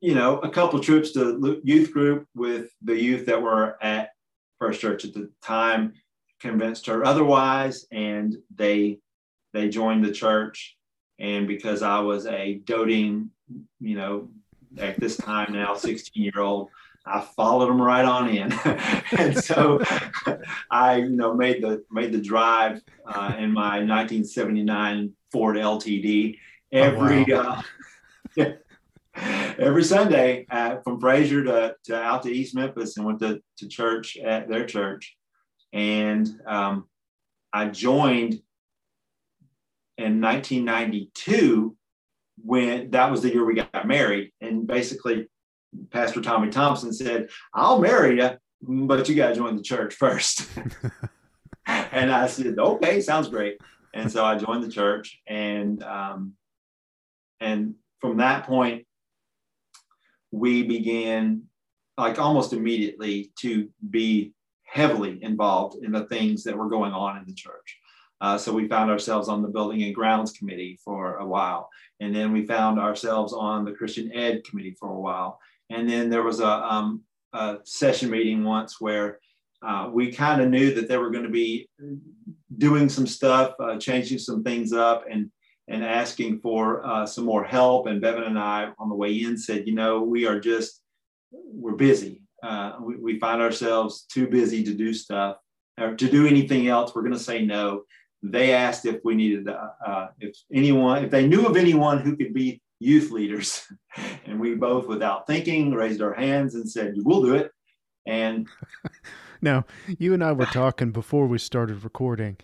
you 0.00 0.14
know, 0.14 0.38
a 0.38 0.50
couple 0.50 0.78
trips 0.80 1.12
to 1.12 1.60
youth 1.64 1.92
group 1.92 2.26
with 2.34 2.70
the 2.82 3.00
youth 3.00 3.26
that 3.26 3.40
were 3.40 3.82
at 3.82 4.10
First 4.58 4.80
Church 4.80 5.04
at 5.04 5.14
the 5.14 5.30
time 5.42 5.94
convinced 6.40 6.86
her 6.86 7.04
otherwise, 7.04 7.86
and 7.90 8.36
they 8.54 8.98
they 9.52 9.68
joined 9.68 10.04
the 10.04 10.12
church. 10.12 10.76
And 11.18 11.48
because 11.48 11.82
I 11.82 12.00
was 12.00 12.26
a 12.26 12.60
doting, 12.64 13.30
you 13.80 13.96
know, 13.96 14.28
at 14.78 14.98
this 15.00 15.16
time 15.16 15.52
now 15.52 15.74
16 15.74 16.22
year 16.22 16.40
old, 16.40 16.70
I 17.06 17.20
followed 17.20 17.68
them 17.68 17.80
right 17.80 18.04
on 18.04 18.28
in, 18.28 18.52
and 19.18 19.36
so 19.36 19.80
I, 20.70 20.96
you 20.96 21.10
know, 21.10 21.34
made 21.34 21.62
the 21.62 21.84
made 21.90 22.12
the 22.12 22.20
drive 22.20 22.82
uh, 23.06 23.34
in 23.38 23.52
my 23.52 23.78
1979 23.78 25.12
Ford 25.30 25.56
LTD 25.56 26.38
every 26.72 27.32
oh, 27.32 27.42
wow. 27.42 27.62
uh, 28.38 28.52
every 29.58 29.84
Sunday 29.84 30.46
from 30.82 31.00
Frayser 31.00 31.44
to, 31.44 31.76
to 31.84 32.02
out 32.02 32.24
to 32.24 32.32
East 32.32 32.54
Memphis 32.54 32.96
and 32.96 33.06
went 33.06 33.20
to, 33.20 33.40
to 33.58 33.68
church 33.68 34.16
at 34.16 34.48
their 34.48 34.66
church. 34.66 35.16
And 35.72 36.40
um, 36.46 36.86
I 37.52 37.68
joined 37.68 38.40
in 39.98 40.20
1992 40.20 41.76
when 42.42 42.90
that 42.90 43.10
was 43.10 43.22
the 43.22 43.32
year 43.32 43.44
we 43.44 43.54
got 43.54 43.86
married. 43.86 44.32
And 44.40 44.66
basically, 44.66 45.28
Pastor 45.90 46.20
Tommy 46.20 46.50
Thompson 46.50 46.92
said, 46.92 47.28
I'll 47.54 47.80
marry 47.80 48.20
you, 48.20 48.30
but 48.62 49.08
you 49.08 49.14
got 49.14 49.28
to 49.28 49.34
join 49.34 49.56
the 49.56 49.62
church 49.62 49.94
first. 49.98 50.48
and 51.66 52.10
I 52.10 52.26
said, 52.26 52.58
okay, 52.58 53.00
sounds 53.00 53.28
great. 53.28 53.58
And 53.94 54.10
so 54.10 54.24
I 54.24 54.36
joined 54.36 54.62
the 54.62 54.70
church. 54.70 55.18
And, 55.26 55.82
um, 55.82 56.34
and 57.40 57.74
from 58.00 58.18
that 58.18 58.44
point, 58.44 58.86
we 60.30 60.62
began 60.64 61.44
like 61.96 62.18
almost 62.18 62.52
immediately 62.52 63.32
to 63.40 63.68
be 63.88 64.32
heavily 64.64 65.22
involved 65.22 65.82
in 65.82 65.92
the 65.92 66.04
things 66.04 66.44
that 66.44 66.56
were 66.56 66.68
going 66.68 66.92
on 66.92 67.16
in 67.16 67.24
the 67.26 67.32
church. 67.32 67.78
Uh, 68.20 68.38
so 68.38 68.52
we 68.52 68.68
found 68.68 68.90
ourselves 68.90 69.28
on 69.28 69.42
the 69.42 69.48
building 69.48 69.82
and 69.82 69.94
grounds 69.94 70.32
committee 70.32 70.78
for 70.84 71.16
a 71.16 71.26
while. 71.26 71.68
And 72.00 72.14
then 72.14 72.32
we 72.32 72.46
found 72.46 72.78
ourselves 72.78 73.32
on 73.32 73.64
the 73.64 73.72
Christian 73.72 74.10
Ed 74.12 74.44
committee 74.44 74.76
for 74.78 74.90
a 74.90 75.00
while. 75.00 75.38
And 75.70 75.88
then 75.88 76.08
there 76.08 76.22
was 76.22 76.40
a, 76.40 76.48
um, 76.48 77.02
a 77.32 77.58
session 77.64 78.10
meeting 78.10 78.44
once 78.44 78.80
where 78.80 79.18
uh, 79.62 79.90
we 79.92 80.12
kind 80.12 80.40
of 80.40 80.48
knew 80.48 80.74
that 80.74 80.88
they 80.88 80.96
were 80.96 81.10
going 81.10 81.24
to 81.24 81.30
be 81.30 81.68
doing 82.58 82.88
some 82.88 83.06
stuff, 83.06 83.54
uh, 83.60 83.76
changing 83.78 84.18
some 84.18 84.42
things 84.42 84.72
up, 84.72 85.04
and 85.10 85.30
and 85.68 85.84
asking 85.84 86.38
for 86.38 86.86
uh, 86.86 87.04
some 87.04 87.24
more 87.24 87.42
help. 87.42 87.88
And 87.88 88.00
Bevan 88.00 88.22
and 88.22 88.38
I, 88.38 88.70
on 88.78 88.88
the 88.88 88.94
way 88.94 89.12
in, 89.12 89.36
said, 89.36 89.66
you 89.66 89.74
know, 89.74 90.00
we 90.00 90.24
are 90.24 90.38
just 90.38 90.82
we're 91.32 91.74
busy. 91.74 92.22
Uh, 92.42 92.76
we, 92.80 92.96
we 92.96 93.18
find 93.18 93.42
ourselves 93.42 94.02
too 94.02 94.28
busy 94.28 94.62
to 94.62 94.74
do 94.74 94.92
stuff 94.92 95.38
or 95.80 95.96
to 95.96 96.08
do 96.08 96.26
anything 96.26 96.68
else. 96.68 96.94
We're 96.94 97.02
going 97.02 97.14
to 97.14 97.18
say 97.18 97.44
no 97.44 97.82
they 98.32 98.52
asked 98.52 98.86
if 98.86 99.00
we 99.04 99.14
needed, 99.14 99.48
uh, 99.48 100.08
if 100.20 100.36
anyone, 100.52 101.04
if 101.04 101.10
they 101.10 101.26
knew 101.26 101.46
of 101.46 101.56
anyone 101.56 101.98
who 101.98 102.16
could 102.16 102.34
be 102.34 102.60
youth 102.78 103.10
leaders. 103.10 103.66
and 104.26 104.38
we 104.38 104.54
both, 104.54 104.86
without 104.86 105.26
thinking, 105.26 105.72
raised 105.72 106.02
our 106.02 106.14
hands 106.14 106.54
and 106.54 106.68
said, 106.68 106.94
We'll 106.96 107.22
do 107.22 107.34
it. 107.34 107.50
And 108.06 108.46
now, 109.40 109.64
you 109.98 110.14
and 110.14 110.22
I 110.22 110.32
were 110.32 110.46
talking 110.46 110.92
before 110.92 111.26
we 111.26 111.38
started 111.38 111.82
recording, 111.82 112.36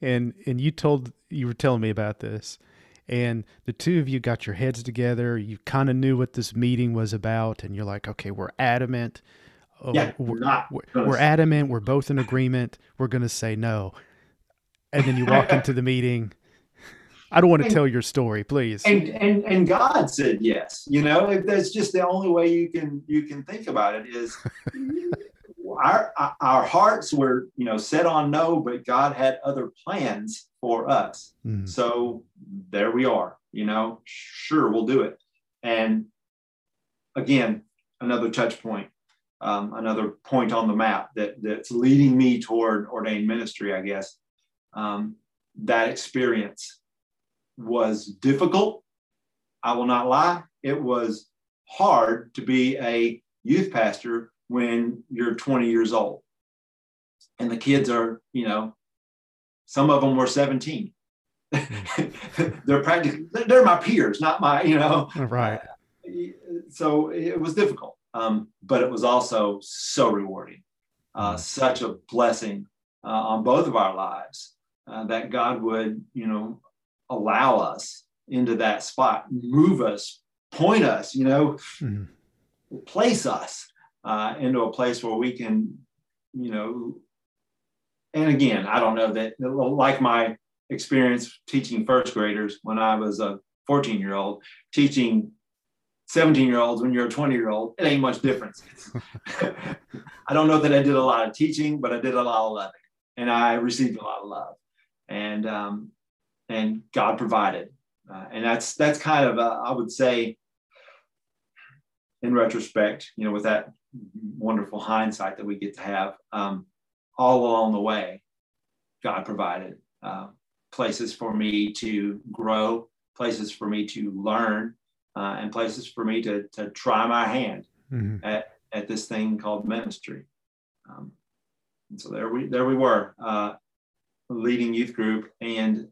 and, 0.00 0.34
and 0.46 0.60
you 0.60 0.70
told, 0.70 1.12
you 1.28 1.46
were 1.46 1.54
telling 1.54 1.82
me 1.82 1.90
about 1.90 2.20
this. 2.20 2.58
And 3.06 3.44
the 3.64 3.72
two 3.72 3.98
of 3.98 4.08
you 4.08 4.20
got 4.20 4.46
your 4.46 4.54
heads 4.54 4.84
together. 4.84 5.36
You 5.36 5.58
kind 5.64 5.90
of 5.90 5.96
knew 5.96 6.16
what 6.16 6.34
this 6.34 6.54
meeting 6.54 6.94
was 6.94 7.12
about, 7.12 7.64
and 7.64 7.74
you're 7.74 7.84
like, 7.84 8.06
okay, 8.06 8.30
we're 8.30 8.50
adamant. 8.58 9.20
Yeah, 9.92 10.12
we're, 10.18 10.38
we're, 10.70 11.06
we're 11.06 11.16
adamant. 11.16 11.70
We're 11.70 11.80
both 11.80 12.10
in 12.10 12.18
agreement. 12.18 12.78
We're 12.98 13.08
going 13.08 13.22
to 13.22 13.30
say 13.30 13.56
no 13.56 13.94
and 14.92 15.04
then 15.04 15.16
you 15.16 15.26
walk 15.26 15.52
into 15.52 15.72
the 15.72 15.82
meeting. 15.82 16.32
I 17.32 17.40
don't 17.40 17.50
want 17.50 17.62
to 17.62 17.66
and, 17.66 17.74
tell 17.74 17.86
your 17.86 18.02
story, 18.02 18.42
please. 18.42 18.82
And 18.84 19.08
and 19.08 19.44
and 19.44 19.68
God 19.68 20.10
said 20.10 20.38
yes. 20.40 20.86
You 20.90 21.02
know, 21.02 21.40
that's 21.40 21.70
just 21.70 21.92
the 21.92 22.06
only 22.06 22.28
way 22.28 22.52
you 22.52 22.68
can 22.70 23.02
you 23.06 23.22
can 23.22 23.44
think 23.44 23.68
about 23.68 23.94
it 23.94 24.08
is 24.08 24.36
our 25.78 26.12
our 26.40 26.64
hearts 26.64 27.12
were 27.12 27.48
you 27.56 27.64
know 27.64 27.76
set 27.76 28.04
on 28.04 28.30
no, 28.30 28.58
but 28.58 28.84
God 28.84 29.14
had 29.14 29.38
other 29.44 29.70
plans 29.84 30.48
for 30.60 30.90
us. 30.90 31.34
Mm. 31.46 31.68
So 31.68 32.24
there 32.70 32.90
we 32.90 33.04
are. 33.04 33.36
You 33.52 33.64
know, 33.64 34.00
sure 34.04 34.68
we'll 34.70 34.86
do 34.86 35.02
it. 35.02 35.18
And 35.62 36.06
again, 37.16 37.62
another 38.00 38.30
touch 38.30 38.60
point, 38.60 38.88
um, 39.40 39.74
another 39.74 40.14
point 40.24 40.52
on 40.52 40.66
the 40.66 40.74
map 40.74 41.10
that 41.14 41.40
that's 41.42 41.70
leading 41.70 42.16
me 42.16 42.40
toward 42.40 42.88
ordained 42.88 43.28
ministry, 43.28 43.72
I 43.72 43.82
guess 43.82 44.16
um, 44.72 45.16
that 45.64 45.88
experience 45.88 46.80
was 47.56 48.06
difficult. 48.06 48.82
I 49.62 49.74
will 49.74 49.86
not 49.86 50.08
lie. 50.08 50.42
It 50.62 50.80
was 50.80 51.28
hard 51.68 52.34
to 52.34 52.42
be 52.42 52.76
a 52.78 53.22
youth 53.44 53.72
pastor 53.72 54.32
when 54.48 55.02
you're 55.10 55.34
20 55.34 55.70
years 55.70 55.92
old. 55.92 56.22
And 57.38 57.50
the 57.50 57.56
kids 57.56 57.88
are, 57.90 58.20
you 58.32 58.48
know, 58.48 58.74
some 59.66 59.90
of 59.90 60.00
them 60.00 60.16
were 60.16 60.26
17. 60.26 60.92
they're 61.52 62.82
practically, 62.82 63.26
they're 63.46 63.64
my 63.64 63.76
peers, 63.76 64.20
not 64.20 64.40
my, 64.40 64.62
you 64.62 64.78
know. 64.78 65.08
Right. 65.16 65.60
So 66.70 67.10
it 67.10 67.40
was 67.40 67.54
difficult, 67.54 67.96
um, 68.14 68.48
but 68.62 68.82
it 68.82 68.90
was 68.90 69.04
also 69.04 69.60
so 69.62 70.10
rewarding, 70.10 70.62
uh, 71.14 71.36
such 71.36 71.82
a 71.82 71.96
blessing 72.10 72.66
uh, 73.04 73.08
on 73.08 73.44
both 73.44 73.66
of 73.66 73.76
our 73.76 73.94
lives 73.94 74.54
uh, 74.90 75.04
that 75.04 75.30
God 75.30 75.62
would, 75.62 76.04
you 76.12 76.26
know, 76.26 76.60
allow 77.08 77.56
us 77.56 78.04
into 78.28 78.56
that 78.56 78.82
spot, 78.82 79.26
move 79.30 79.80
us, 79.80 80.22
point 80.52 80.84
us, 80.84 81.14
you 81.14 81.24
know, 81.24 81.58
mm-hmm. 81.80 82.04
place 82.86 83.26
us 83.26 83.66
uh, 84.04 84.34
into 84.38 84.62
a 84.62 84.72
place 84.72 85.02
where 85.02 85.16
we 85.16 85.32
can, 85.32 85.78
you 86.32 86.50
know, 86.50 86.96
and 88.14 88.28
again, 88.28 88.66
I 88.66 88.80
don't 88.80 88.96
know 88.96 89.12
that, 89.12 89.34
like 89.38 90.00
my 90.00 90.36
experience 90.68 91.40
teaching 91.46 91.84
first 91.84 92.14
graders 92.14 92.58
when 92.62 92.78
I 92.78 92.96
was 92.96 93.20
a 93.20 93.38
14 93.66 94.00
year 94.00 94.14
old, 94.14 94.42
teaching 94.72 95.32
17 96.08 96.48
year 96.48 96.58
olds 96.58 96.82
when 96.82 96.92
you're 96.92 97.06
a 97.06 97.10
20 97.10 97.34
year 97.34 97.50
old, 97.50 97.74
it 97.78 97.84
ain't 97.84 98.00
much 98.00 98.20
difference. 98.20 98.62
I 99.40 100.34
don't 100.34 100.48
know 100.48 100.58
that 100.58 100.72
I 100.72 100.82
did 100.82 100.94
a 100.94 101.02
lot 101.02 101.28
of 101.28 101.34
teaching, 101.34 101.80
but 101.80 101.92
I 101.92 102.00
did 102.00 102.14
a 102.14 102.22
lot 102.22 102.46
of 102.46 102.52
loving 102.52 102.72
and 103.16 103.30
I 103.30 103.54
received 103.54 103.98
a 103.98 104.02
lot 104.02 104.20
of 104.22 104.28
love 104.28 104.54
and 105.10 105.46
um, 105.46 105.90
and 106.48 106.82
God 106.94 107.18
provided, 107.18 107.68
uh, 108.12 108.26
and 108.32 108.44
that's 108.44 108.74
that's 108.74 108.98
kind 108.98 109.28
of 109.28 109.38
a, 109.38 109.60
I 109.64 109.72
would 109.72 109.90
say, 109.90 110.38
in 112.22 112.32
retrospect, 112.32 113.10
you 113.16 113.24
know, 113.26 113.32
with 113.32 113.42
that 113.42 113.72
wonderful 114.38 114.80
hindsight 114.80 115.36
that 115.36 115.44
we 115.44 115.56
get 115.56 115.74
to 115.74 115.82
have, 115.82 116.14
um, 116.32 116.66
all 117.18 117.44
along 117.44 117.72
the 117.72 117.80
way, 117.80 118.22
God 119.02 119.24
provided 119.24 119.78
uh, 120.02 120.28
places 120.72 121.12
for 121.12 121.34
me 121.34 121.72
to 121.74 122.20
grow, 122.30 122.88
places 123.16 123.50
for 123.50 123.68
me 123.68 123.86
to 123.88 124.12
learn, 124.12 124.74
uh, 125.16 125.36
and 125.40 125.52
places 125.52 125.86
for 125.86 126.04
me 126.04 126.22
to 126.22 126.44
to 126.52 126.70
try 126.70 127.06
my 127.06 127.26
hand 127.26 127.66
mm-hmm. 127.92 128.24
at 128.24 128.52
at 128.72 128.86
this 128.86 129.06
thing 129.06 129.38
called 129.38 129.66
ministry. 129.66 130.24
Um, 130.88 131.12
and 131.90 132.00
so 132.00 132.10
there 132.10 132.28
we 132.28 132.46
there 132.46 132.64
we 132.64 132.76
were. 132.76 133.14
Leading 134.30 134.72
youth 134.72 134.94
group. 134.94 135.30
And 135.40 135.88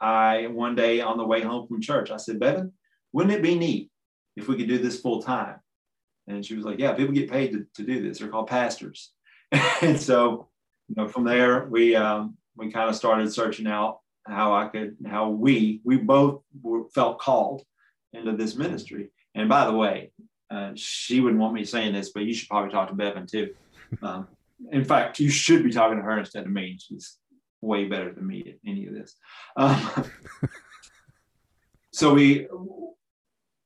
I, 0.00 0.46
one 0.46 0.74
day 0.74 1.00
on 1.00 1.18
the 1.18 1.26
way 1.26 1.42
home 1.42 1.66
from 1.66 1.80
church, 1.80 2.10
I 2.10 2.16
said, 2.16 2.40
Bevan, 2.40 2.72
wouldn't 3.12 3.34
it 3.34 3.42
be 3.42 3.56
neat 3.56 3.90
if 4.36 4.48
we 4.48 4.56
could 4.56 4.68
do 4.68 4.78
this 4.78 5.00
full 5.00 5.22
time? 5.22 5.56
And 6.26 6.44
she 6.44 6.54
was 6.54 6.64
like, 6.64 6.78
Yeah, 6.78 6.92
people 6.92 7.14
get 7.14 7.30
paid 7.30 7.52
to, 7.52 7.66
to 7.74 7.82
do 7.82 8.02
this. 8.02 8.18
They're 8.18 8.28
called 8.28 8.46
pastors. 8.46 9.12
and 9.82 10.00
so, 10.00 10.48
you 10.88 10.94
know, 10.96 11.08
from 11.08 11.24
there, 11.24 11.66
we, 11.66 11.94
um, 11.96 12.36
we 12.56 12.70
kind 12.70 12.88
of 12.88 12.96
started 12.96 13.32
searching 13.32 13.66
out 13.66 14.00
how 14.26 14.54
I 14.54 14.68
could, 14.68 14.96
how 15.06 15.30
we, 15.30 15.80
we 15.84 15.96
both 15.96 16.42
were, 16.62 16.88
felt 16.94 17.18
called 17.18 17.62
into 18.12 18.32
this 18.32 18.54
ministry. 18.56 19.10
And 19.34 19.48
by 19.48 19.66
the 19.66 19.72
way, 19.72 20.12
uh, 20.50 20.72
she 20.74 21.20
wouldn't 21.20 21.40
want 21.40 21.54
me 21.54 21.64
saying 21.64 21.94
this, 21.94 22.10
but 22.10 22.24
you 22.24 22.34
should 22.34 22.48
probably 22.48 22.70
talk 22.70 22.88
to 22.88 22.94
Bevan 22.94 23.26
too. 23.26 23.54
Um, 24.02 24.26
in 24.70 24.86
fact, 24.86 25.20
you 25.20 25.28
should 25.28 25.62
be 25.62 25.70
talking 25.70 25.98
to 25.98 26.02
her 26.02 26.18
instead 26.18 26.46
of 26.46 26.50
me. 26.50 26.78
She's 26.80 27.18
way 27.62 27.86
better 27.86 28.12
than 28.12 28.26
me 28.26 28.44
at 28.46 28.68
any 28.68 28.86
of 28.86 28.92
this. 28.92 29.14
Um, 29.56 30.10
so 31.92 32.12
we 32.12 32.48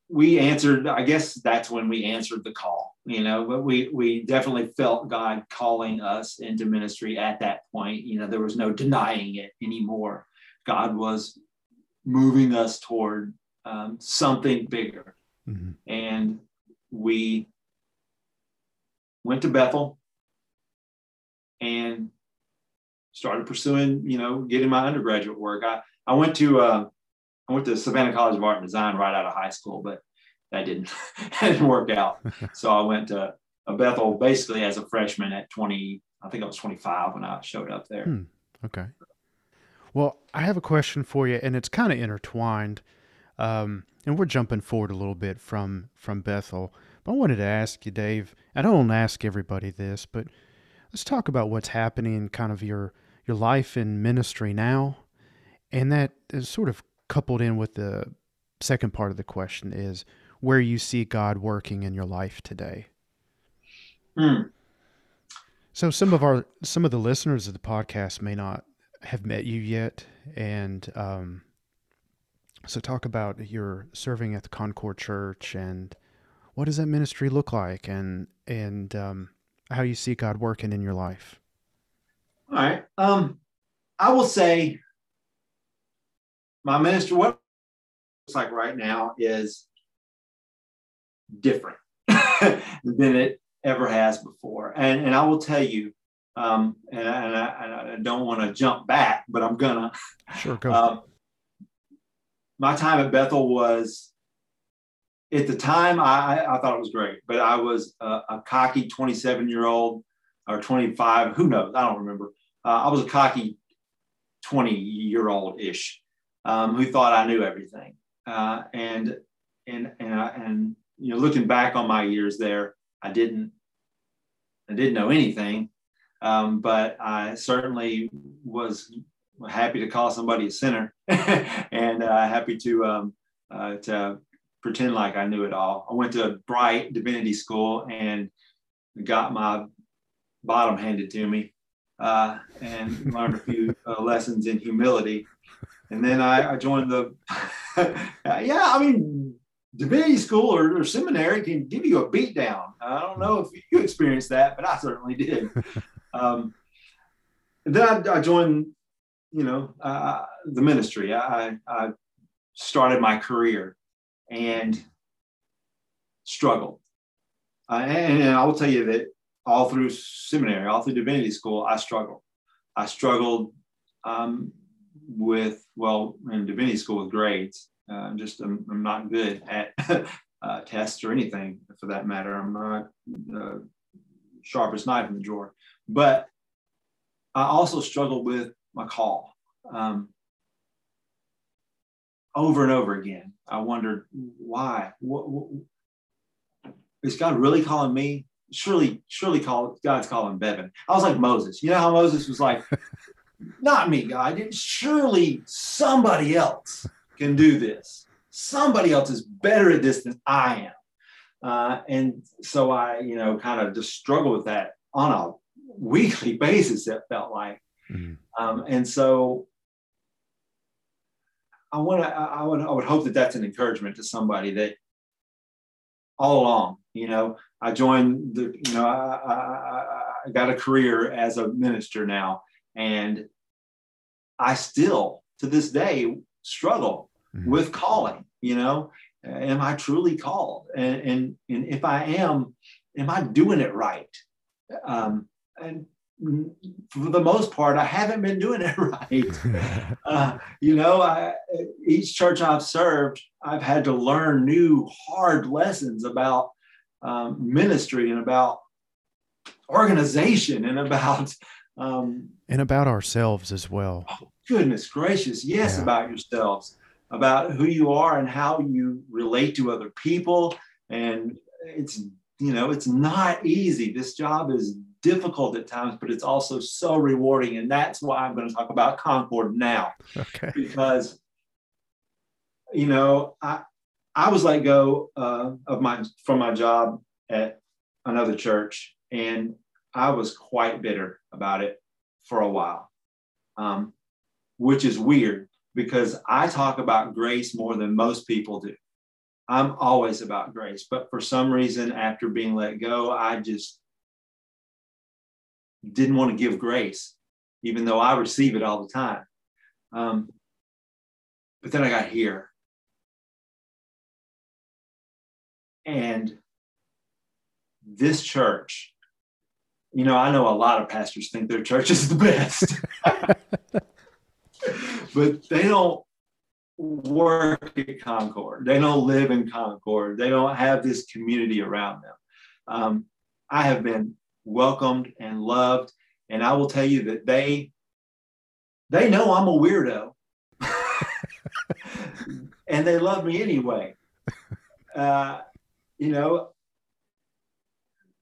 we 0.08 0.38
answered. 0.38 0.86
I 0.86 1.02
guess 1.02 1.34
that's 1.34 1.70
when 1.70 1.88
we 1.88 2.04
answered 2.04 2.44
the 2.44 2.52
call. 2.52 2.94
You 3.04 3.24
know, 3.24 3.44
but 3.46 3.62
we 3.62 3.88
we 3.92 4.22
definitely 4.24 4.66
felt 4.66 5.08
God 5.08 5.44
calling 5.50 6.00
us 6.00 6.38
into 6.38 6.66
ministry 6.66 7.18
at 7.18 7.40
that 7.40 7.62
point. 7.72 8.04
You 8.04 8.20
know, 8.20 8.26
there 8.26 8.40
was 8.40 8.56
no 8.56 8.72
denying 8.72 9.36
it 9.36 9.52
anymore. 9.62 10.26
God 10.66 10.96
was 10.96 11.38
moving 12.04 12.54
us 12.54 12.78
toward 12.78 13.34
um, 13.64 13.96
something 14.00 14.66
bigger, 14.66 15.16
mm-hmm. 15.48 15.72
and 15.86 16.40
we 16.90 17.48
went 19.24 19.42
to 19.42 19.48
Bethel 19.48 19.98
and 21.60 22.10
started 23.16 23.46
pursuing, 23.46 24.02
you 24.04 24.18
know, 24.18 24.42
getting 24.42 24.68
my 24.68 24.86
undergraduate 24.86 25.40
work. 25.40 25.64
I, 25.64 25.80
I 26.06 26.12
went 26.12 26.36
to 26.36 26.60
uh, 26.60 26.84
I 27.48 27.52
went 27.52 27.64
to 27.64 27.76
Savannah 27.76 28.12
College 28.12 28.36
of 28.36 28.44
Art 28.44 28.58
and 28.58 28.66
Design 28.66 28.96
right 28.96 29.14
out 29.14 29.24
of 29.24 29.32
high 29.32 29.48
school, 29.48 29.82
but 29.82 30.00
that 30.52 30.66
didn't 30.66 30.92
that 31.18 31.52
didn't 31.52 31.66
work 31.66 31.90
out. 31.90 32.20
so 32.52 32.70
I 32.70 32.82
went 32.82 33.08
to 33.08 33.34
Bethel 33.66 34.18
basically 34.18 34.62
as 34.64 34.76
a 34.76 34.86
freshman 34.86 35.32
at 35.32 35.48
20. 35.50 36.02
I 36.22 36.28
think 36.28 36.44
I 36.44 36.46
was 36.46 36.56
25 36.56 37.14
when 37.14 37.24
I 37.24 37.40
showed 37.40 37.70
up 37.70 37.88
there. 37.88 38.04
Hmm. 38.04 38.22
Okay. 38.64 38.86
Well, 39.94 40.18
I 40.34 40.42
have 40.42 40.58
a 40.58 40.62
question 40.62 41.02
for 41.02 41.26
you, 41.26 41.40
and 41.42 41.56
it's 41.56 41.70
kind 41.70 41.92
of 41.92 41.98
intertwined. 41.98 42.82
Um, 43.38 43.84
and 44.04 44.18
we're 44.18 44.26
jumping 44.26 44.60
forward 44.60 44.90
a 44.90 44.96
little 44.96 45.14
bit 45.14 45.40
from 45.40 45.88
from 45.94 46.20
Bethel. 46.20 46.74
But 47.02 47.12
I 47.12 47.14
wanted 47.14 47.36
to 47.36 47.44
ask 47.44 47.86
you, 47.86 47.92
Dave. 47.92 48.34
I 48.54 48.60
don't 48.60 48.90
ask 48.90 49.24
everybody 49.24 49.70
this, 49.70 50.04
but 50.04 50.26
let's 50.92 51.02
talk 51.02 51.28
about 51.28 51.48
what's 51.48 51.68
happening 51.68 52.14
in 52.14 52.28
kind 52.28 52.52
of 52.52 52.62
your 52.62 52.92
your 53.26 53.36
life 53.36 53.76
in 53.76 54.02
ministry 54.02 54.52
now, 54.52 54.98
and 55.72 55.90
that 55.92 56.12
is 56.32 56.48
sort 56.48 56.68
of 56.68 56.82
coupled 57.08 57.40
in 57.40 57.56
with 57.56 57.74
the 57.74 58.12
second 58.60 58.92
part 58.92 59.10
of 59.10 59.16
the 59.16 59.24
question 59.24 59.72
is 59.72 60.04
where 60.40 60.60
you 60.60 60.78
see 60.78 61.04
God 61.04 61.38
working 61.38 61.82
in 61.82 61.94
your 61.94 62.04
life 62.04 62.40
today. 62.42 62.86
Hmm. 64.16 64.42
So 65.72 65.90
some 65.90 66.14
of 66.14 66.22
our 66.22 66.46
some 66.62 66.84
of 66.84 66.90
the 66.90 66.98
listeners 66.98 67.46
of 67.46 67.52
the 67.52 67.58
podcast 67.58 68.22
may 68.22 68.34
not 68.34 68.64
have 69.02 69.26
met 69.26 69.44
you 69.44 69.60
yet, 69.60 70.06
and 70.34 70.90
um, 70.94 71.42
so 72.66 72.80
talk 72.80 73.04
about 73.04 73.50
your 73.50 73.86
serving 73.92 74.34
at 74.34 74.42
the 74.42 74.48
Concord 74.48 74.96
Church 74.96 75.54
and 75.54 75.94
what 76.54 76.64
does 76.64 76.78
that 76.78 76.86
ministry 76.86 77.28
look 77.28 77.52
like, 77.52 77.88
and 77.88 78.26
and 78.46 78.94
um, 78.96 79.28
how 79.70 79.82
you 79.82 79.94
see 79.94 80.14
God 80.14 80.38
working 80.38 80.72
in 80.72 80.80
your 80.80 80.94
life. 80.94 81.40
All 82.50 82.56
right. 82.56 82.84
Um, 82.96 83.38
I 83.98 84.12
will 84.12 84.24
say 84.24 84.78
my 86.64 86.78
minister, 86.78 87.14
what 87.14 87.38
looks 88.28 88.34
like 88.34 88.50
right 88.50 88.76
now 88.76 89.14
is 89.18 89.66
different 91.40 91.78
than 92.08 93.16
it 93.16 93.40
ever 93.64 93.88
has 93.88 94.18
before. 94.18 94.72
And, 94.76 95.06
and 95.06 95.14
I 95.14 95.24
will 95.26 95.38
tell 95.38 95.62
you, 95.62 95.92
um, 96.36 96.76
and, 96.92 97.08
I, 97.08 97.24
and, 97.24 97.36
I, 97.36 97.92
I 97.94 97.96
don't 98.02 98.26
want 98.26 98.40
to 98.40 98.52
jump 98.52 98.86
back, 98.86 99.24
but 99.28 99.42
I'm 99.42 99.56
gonna. 99.56 99.92
Sure, 100.38 100.56
go. 100.56 100.72
Um, 100.72 101.02
my 102.58 102.76
time 102.76 103.04
at 103.04 103.12
Bethel 103.12 103.48
was, 103.48 104.12
at 105.32 105.46
the 105.46 105.56
time, 105.56 105.98
I, 105.98 106.44
I 106.46 106.60
thought 106.60 106.76
it 106.76 106.80
was 106.80 106.90
great, 106.90 107.20
but 107.26 107.40
I 107.40 107.56
was 107.56 107.94
a, 108.00 108.20
a 108.28 108.42
cocky 108.46 108.86
27 108.88 109.48
year 109.48 109.66
old 109.66 110.04
or 110.48 110.60
25, 110.60 111.36
who 111.36 111.48
knows? 111.48 111.72
I 111.74 111.86
don't 111.86 111.98
remember. 111.98 112.32
Uh, 112.66 112.82
I 112.84 112.88
was 112.88 113.02
a 113.02 113.08
cocky 113.08 113.58
20 114.46 114.74
year 114.74 115.28
old 115.28 115.60
ish 115.60 116.02
um, 116.44 116.74
who 116.74 116.90
thought 116.90 117.12
I 117.12 117.24
knew 117.24 117.44
everything. 117.44 117.94
Uh, 118.26 118.64
and, 118.74 119.16
and, 119.68 119.92
and, 120.00 120.12
and, 120.12 120.76
you 120.98 121.10
know, 121.10 121.16
looking 121.16 121.46
back 121.46 121.76
on 121.76 121.86
my 121.86 122.02
years 122.02 122.38
there, 122.38 122.74
I 123.00 123.12
didn't, 123.12 123.52
I 124.68 124.74
didn't 124.74 124.94
know 124.94 125.10
anything, 125.10 125.68
um, 126.22 126.60
but 126.60 126.96
I 127.00 127.36
certainly 127.36 128.10
was 128.44 128.92
happy 129.48 129.78
to 129.80 129.86
call 129.86 130.10
somebody 130.10 130.48
a 130.48 130.50
sinner 130.50 130.92
and 131.08 132.02
uh, 132.02 132.26
happy 132.26 132.56
to, 132.56 132.84
um, 132.84 133.12
uh, 133.48 133.76
to 133.76 134.18
pretend 134.60 134.92
like 134.92 135.16
I 135.16 135.28
knew 135.28 135.44
it 135.44 135.52
all. 135.52 135.86
I 135.88 135.94
went 135.94 136.14
to 136.14 136.40
Brite 136.48 136.92
Divinity 136.92 137.32
School 137.32 137.86
and 137.88 138.28
got 139.04 139.32
my 139.32 139.66
bottom 140.42 140.76
handed 140.76 141.10
to 141.10 141.28
me 141.28 141.52
uh, 141.98 142.38
and 142.60 143.12
learned 143.12 143.34
a 143.34 143.38
few 143.38 143.74
uh, 143.86 144.02
lessons 144.02 144.46
in 144.46 144.58
humility. 144.58 145.26
And 145.90 146.04
then 146.04 146.20
I, 146.20 146.52
I 146.52 146.56
joined 146.56 146.90
the, 146.90 147.14
yeah, 147.76 148.62
I 148.66 148.78
mean, 148.78 149.34
divinity 149.74 150.16
school 150.16 150.54
or, 150.54 150.78
or, 150.78 150.84
seminary 150.84 151.42
can 151.42 151.68
give 151.68 151.84
you 151.84 151.98
a 151.98 152.10
beat 152.10 152.34
down. 152.34 152.74
I 152.80 153.00
don't 153.00 153.18
know 153.18 153.38
if 153.38 153.48
you 153.70 153.78
experienced 153.80 154.30
that, 154.30 154.56
but 154.56 154.66
I 154.66 154.78
certainly 154.78 155.14
did. 155.14 155.50
Um, 156.14 156.54
then 157.66 157.86
I, 157.86 158.10
I, 158.10 158.20
joined, 158.22 158.68
you 159.32 159.42
know, 159.42 159.74
uh, 159.82 160.24
the 160.46 160.62
ministry. 160.62 161.12
I, 161.12 161.58
I 161.68 161.90
started 162.54 163.02
my 163.02 163.18
career 163.18 163.76
and 164.30 164.82
struggled. 166.24 166.80
Uh, 167.68 167.82
and, 167.86 168.22
and 168.22 168.34
I 168.34 168.44
will 168.44 168.54
tell 168.54 168.70
you 168.70 168.86
that 168.86 169.08
all 169.46 169.68
through 169.70 169.90
seminary, 169.90 170.66
all 170.66 170.82
through 170.82 170.94
divinity 170.94 171.30
school, 171.30 171.64
I 171.64 171.76
struggled. 171.76 172.22
I 172.76 172.86
struggled 172.86 173.52
um, 174.04 174.52
with, 175.08 175.64
well, 175.76 176.16
in 176.32 176.46
divinity 176.46 176.76
school 176.76 177.04
with 177.04 177.12
grades. 177.12 177.68
Uh, 177.90 178.14
just 178.14 178.40
I'm, 178.40 178.66
I'm, 178.68 178.82
not 178.82 179.10
good 179.10 179.42
at 179.48 179.72
uh, 180.42 180.60
tests 180.62 181.04
or 181.04 181.12
anything 181.12 181.60
for 181.78 181.86
that 181.86 182.06
matter. 182.06 182.34
I'm 182.34 182.52
not 182.52 182.88
the 183.06 183.66
sharpest 184.42 184.86
knife 184.86 185.08
in 185.08 185.14
the 185.14 185.22
drawer. 185.22 185.54
But 185.88 186.26
I 187.34 187.44
also 187.44 187.80
struggled 187.80 188.26
with 188.26 188.52
my 188.74 188.86
call. 188.86 189.32
Um, 189.72 190.08
over 192.34 192.64
and 192.64 192.72
over 192.72 192.98
again, 193.00 193.32
I 193.46 193.60
wondered 193.60 194.06
why. 194.12 194.92
What, 195.00 195.28
what, 195.28 195.46
is 197.02 197.16
God 197.16 197.38
really 197.38 197.62
calling 197.62 197.94
me? 197.94 198.26
Surely, 198.52 199.02
surely, 199.08 199.40
call 199.40 199.78
God's 199.84 200.06
calling 200.06 200.38
Bevan. 200.38 200.70
I 200.88 200.94
was 200.94 201.02
like 201.02 201.18
Moses. 201.18 201.62
You 201.62 201.70
know 201.70 201.78
how 201.78 201.92
Moses 201.92 202.28
was 202.28 202.40
like, 202.40 202.62
"Not 203.60 203.90
me, 203.90 204.04
God. 204.04 204.54
Surely 204.54 205.42
somebody 205.46 206.36
else 206.36 206.86
can 207.18 207.34
do 207.34 207.58
this. 207.58 208.06
Somebody 208.30 208.92
else 208.92 209.10
is 209.10 209.22
better 209.22 209.70
at 209.72 209.82
this 209.82 210.04
than 210.04 210.20
I 210.26 210.66
am." 210.66 210.72
Uh, 211.42 211.80
and 211.88 212.22
so 212.42 212.70
I, 212.70 213.00
you 213.00 213.16
know, 213.16 213.38
kind 213.38 213.66
of 213.66 213.74
just 213.74 213.94
struggle 213.94 214.32
with 214.32 214.46
that 214.46 214.72
on 214.94 215.12
a 215.12 215.32
weekly 215.78 216.36
basis. 216.38 216.88
It 216.88 217.02
felt 217.08 217.32
like, 217.32 217.60
mm-hmm. 217.90 218.14
um, 218.42 218.64
and 218.66 218.86
so 218.86 219.46
I 221.72 221.78
want 221.78 222.02
to, 222.02 222.08
I 222.08 222.42
would, 222.42 222.60
I 222.60 222.70
would 222.70 222.84
hope 222.84 223.04
that 223.04 223.14
that's 223.14 223.34
an 223.34 223.44
encouragement 223.44 223.96
to 223.96 224.04
somebody 224.04 224.52
that 224.52 224.74
all 226.18 226.42
along, 226.42 226.76
you 226.96 227.08
know, 227.08 227.36
I 227.60 227.72
joined 227.72 228.34
the, 228.34 228.54
you 228.64 228.74
know, 228.74 228.86
I, 228.86 229.32
I, 229.32 229.84
I 230.26 230.30
got 230.30 230.50
a 230.50 230.54
career 230.54 231.10
as 231.10 231.38
a 231.38 231.48
minister 231.48 232.06
now, 232.06 232.42
and 232.74 233.26
I 234.38 234.54
still 234.54 235.22
to 235.40 235.46
this 235.46 235.70
day 235.70 236.16
struggle 236.42 237.10
mm-hmm. 237.36 237.50
with 237.50 237.72
calling, 237.72 238.24
you 238.40 238.56
know, 238.56 238.92
am 239.24 239.60
I 239.60 239.74
truly 239.74 240.16
called? 240.16 240.66
And, 240.76 241.00
and, 241.02 241.36
and 241.48 241.66
if 241.66 241.84
I 241.84 242.04
am, 242.04 242.54
am 242.96 243.10
I 243.10 243.22
doing 243.22 243.60
it 243.60 243.74
right? 243.74 244.14
Um, 244.84 245.28
and 245.60 245.86
for 246.90 247.10
the 247.10 247.20
most 247.20 247.52
part, 247.52 247.76
I 247.76 247.84
haven't 247.84 248.22
been 248.22 248.38
doing 248.38 248.62
it 248.62 248.76
right. 248.78 249.96
uh, 250.06 250.38
you 250.60 250.76
know, 250.76 251.02
I, 251.02 251.34
each 251.86 252.14
church 252.14 252.40
I've 252.40 252.62
served, 252.62 253.22
I've 253.42 253.62
had 253.62 253.84
to 253.84 253.92
learn 253.92 254.44
new 254.44 254.88
hard 255.06 255.46
lessons 255.46 256.04
about 256.04 256.50
um, 257.06 257.36
ministry 257.40 258.10
and 258.10 258.20
about 258.20 258.60
organization 259.68 260.64
and 260.64 260.78
about 260.78 261.34
um, 261.78 262.30
and 262.48 262.60
about 262.60 262.88
ourselves 262.88 263.52
as 263.52 263.70
well. 263.70 264.04
Oh, 264.10 264.30
goodness 264.48 264.88
gracious, 264.88 265.44
yes, 265.44 265.76
yeah. 265.76 265.82
about 265.82 266.08
yourselves, 266.08 266.76
about 267.10 267.52
who 267.52 267.64
you 267.64 267.92
are 267.92 268.18
and 268.18 268.28
how 268.28 268.60
you 268.60 269.02
relate 269.10 269.54
to 269.56 269.70
other 269.70 269.90
people, 269.90 270.56
and 270.90 271.38
it's 271.64 272.02
you 272.38 272.52
know 272.52 272.70
it's 272.70 272.86
not 272.86 273.46
easy. 273.46 273.92
This 273.92 274.14
job 274.14 274.50
is 274.50 274.76
difficult 275.02 275.56
at 275.56 275.68
times, 275.68 275.96
but 276.00 276.10
it's 276.10 276.24
also 276.24 276.58
so 276.58 276.96
rewarding. 276.96 277.58
And 277.58 277.70
that's 277.70 278.02
why 278.02 278.18
I'm 278.18 278.34
going 278.34 278.48
to 278.48 278.54
talk 278.54 278.70
about 278.70 278.98
Concord 278.98 279.54
now. 279.56 279.92
Okay. 280.16 280.50
Because, 280.54 281.20
you 282.72 282.86
know, 282.86 283.36
I, 283.40 283.62
I 284.16 284.30
was 284.30 284.42
let 284.42 284.64
go 284.64 285.10
uh, 285.14 285.52
of 285.66 285.82
my 285.82 286.02
from 286.24 286.38
my 286.38 286.54
job 286.54 287.02
at 287.28 287.60
another 288.06 288.34
church, 288.34 288.96
and 289.12 289.56
I 289.94 290.10
was 290.10 290.34
quite 290.34 290.80
bitter 290.80 291.20
about 291.32 291.62
it 291.62 291.76
for 292.24 292.40
a 292.40 292.48
while, 292.48 292.90
um, 293.58 293.92
which 294.56 294.86
is 294.86 294.98
weird 294.98 295.48
because 295.74 296.18
I 296.26 296.46
talk 296.46 296.78
about 296.78 297.14
grace 297.14 297.54
more 297.54 297.76
than 297.76 297.94
most 297.94 298.26
people 298.26 298.60
do. 298.60 298.74
I'm 299.48 299.72
always 299.78 300.22
about 300.22 300.54
grace, 300.54 300.86
but 300.90 301.08
for 301.10 301.20
some 301.20 301.52
reason, 301.52 301.92
after 301.92 302.30
being 302.30 302.54
let 302.54 302.80
go, 302.80 303.12
I 303.12 303.40
just 303.40 303.78
didn't 305.92 306.16
want 306.16 306.30
to 306.30 306.42
give 306.42 306.58
grace, 306.58 307.14
even 307.62 307.84
though 307.84 308.00
I 308.00 308.16
receive 308.16 308.56
it 308.56 308.62
all 308.62 308.82
the 308.82 308.92
time. 308.92 309.24
Um, 309.92 310.30
but 311.62 311.70
then 311.70 311.84
I 311.84 311.90
got 311.90 312.08
here. 312.08 312.50
And 315.86 316.38
this 317.86 318.22
church, 318.22 318.92
you 319.92 320.04
know, 320.04 320.16
I 320.16 320.30
know 320.30 320.48
a 320.48 320.54
lot 320.54 320.82
of 320.82 320.88
pastors 320.88 321.30
think 321.30 321.48
their 321.48 321.62
church 321.62 321.90
is 321.90 322.08
the 322.08 322.16
best, 322.16 322.74
but 325.14 325.48
they 325.48 325.62
don't 325.62 326.04
work 326.76 327.78
at 327.78 328.02
Concord. 328.02 328.66
They 328.66 328.78
don't 328.78 329.06
live 329.06 329.30
in 329.30 329.50
Concord. 329.50 330.18
They 330.18 330.28
don't 330.28 330.54
have 330.54 330.82
this 330.82 331.06
community 331.06 331.62
around 331.62 332.02
them. 332.02 332.12
Um, 332.68 333.04
I 333.48 333.62
have 333.62 333.82
been 333.82 334.16
welcomed 334.46 335.12
and 335.20 335.42
loved. 335.42 335.92
And 336.30 336.42
I 336.42 336.54
will 336.54 336.68
tell 336.68 336.84
you 336.84 337.02
that 337.04 337.26
they 337.26 337.72
they 338.88 339.10
know 339.10 339.34
I'm 339.34 339.48
a 339.48 339.52
weirdo. 339.52 340.12
and 342.66 342.86
they 342.86 342.98
love 342.98 343.24
me 343.24 343.42
anyway. 343.42 343.96
Uh, 344.94 345.40
you 345.98 346.10
know, 346.10 346.50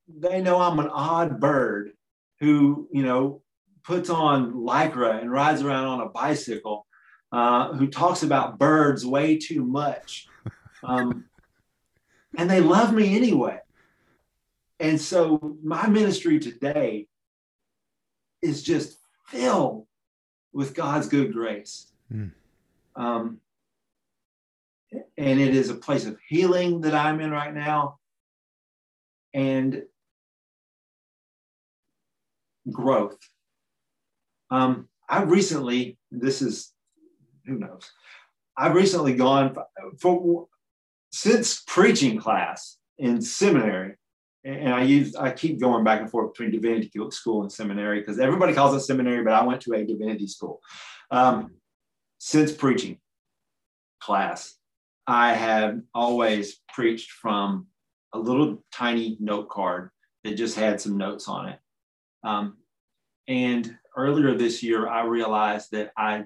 they 0.08 0.40
know 0.40 0.60
I'm 0.60 0.78
an 0.78 0.88
odd 0.88 1.40
bird 1.40 1.92
who, 2.40 2.88
you 2.92 3.02
know, 3.02 3.42
puts 3.84 4.10
on 4.10 4.52
lycra 4.52 5.20
and 5.20 5.30
rides 5.30 5.62
around 5.62 5.86
on 5.86 6.00
a 6.00 6.08
bicycle, 6.08 6.86
uh, 7.32 7.72
who 7.74 7.86
talks 7.86 8.22
about 8.22 8.58
birds 8.58 9.04
way 9.04 9.38
too 9.38 9.64
much. 9.64 10.26
Um, 10.82 11.24
and 12.36 12.48
they 12.48 12.60
love 12.60 12.92
me 12.92 13.16
anyway. 13.16 13.58
And 14.80 15.00
so 15.00 15.56
my 15.62 15.86
ministry 15.86 16.38
today 16.38 17.06
is 18.42 18.62
just 18.62 18.98
filled 19.26 19.86
with 20.52 20.74
God's 20.74 21.08
good 21.08 21.32
grace. 21.32 21.90
Mm. 22.12 22.32
Um, 22.96 23.40
and 25.16 25.40
it 25.40 25.54
is 25.54 25.70
a 25.70 25.74
place 25.74 26.06
of 26.06 26.18
healing 26.28 26.80
that 26.82 26.94
I'm 26.94 27.20
in 27.20 27.30
right 27.30 27.54
now 27.54 27.98
and 29.32 29.82
growth. 32.70 33.18
Um, 34.50 34.88
I've 35.08 35.30
recently, 35.30 35.98
this 36.10 36.42
is, 36.42 36.72
who 37.46 37.58
knows, 37.58 37.90
I've 38.56 38.74
recently 38.74 39.14
gone 39.14 39.54
for, 39.54 39.66
for 40.00 40.46
since 41.10 41.62
preaching 41.66 42.18
class 42.18 42.78
in 42.98 43.20
seminary, 43.20 43.94
and 44.44 44.72
I 44.74 44.82
use 44.82 45.16
I 45.16 45.30
keep 45.30 45.60
going 45.60 45.84
back 45.84 46.00
and 46.00 46.10
forth 46.10 46.34
between 46.34 46.50
divinity 46.50 46.90
school 47.10 47.42
and 47.42 47.50
seminary 47.50 48.00
because 48.00 48.18
everybody 48.18 48.52
calls 48.52 48.74
it 48.74 48.80
seminary, 48.80 49.24
but 49.24 49.32
I 49.32 49.44
went 49.44 49.60
to 49.62 49.72
a 49.72 49.84
divinity 49.84 50.26
school. 50.26 50.60
Um, 51.10 51.52
since 52.18 52.52
preaching 52.52 52.98
class, 54.00 54.54
I 55.06 55.34
have 55.34 55.80
always 55.94 56.60
preached 56.72 57.10
from 57.10 57.66
a 58.12 58.18
little 58.18 58.64
tiny 58.72 59.16
note 59.20 59.48
card 59.48 59.90
that 60.22 60.36
just 60.36 60.56
had 60.56 60.80
some 60.80 60.96
notes 60.96 61.28
on 61.28 61.48
it. 61.48 61.58
Um, 62.22 62.56
and 63.28 63.76
earlier 63.96 64.34
this 64.34 64.62
year, 64.62 64.88
I 64.88 65.04
realized 65.04 65.72
that 65.72 65.92
I 65.96 66.24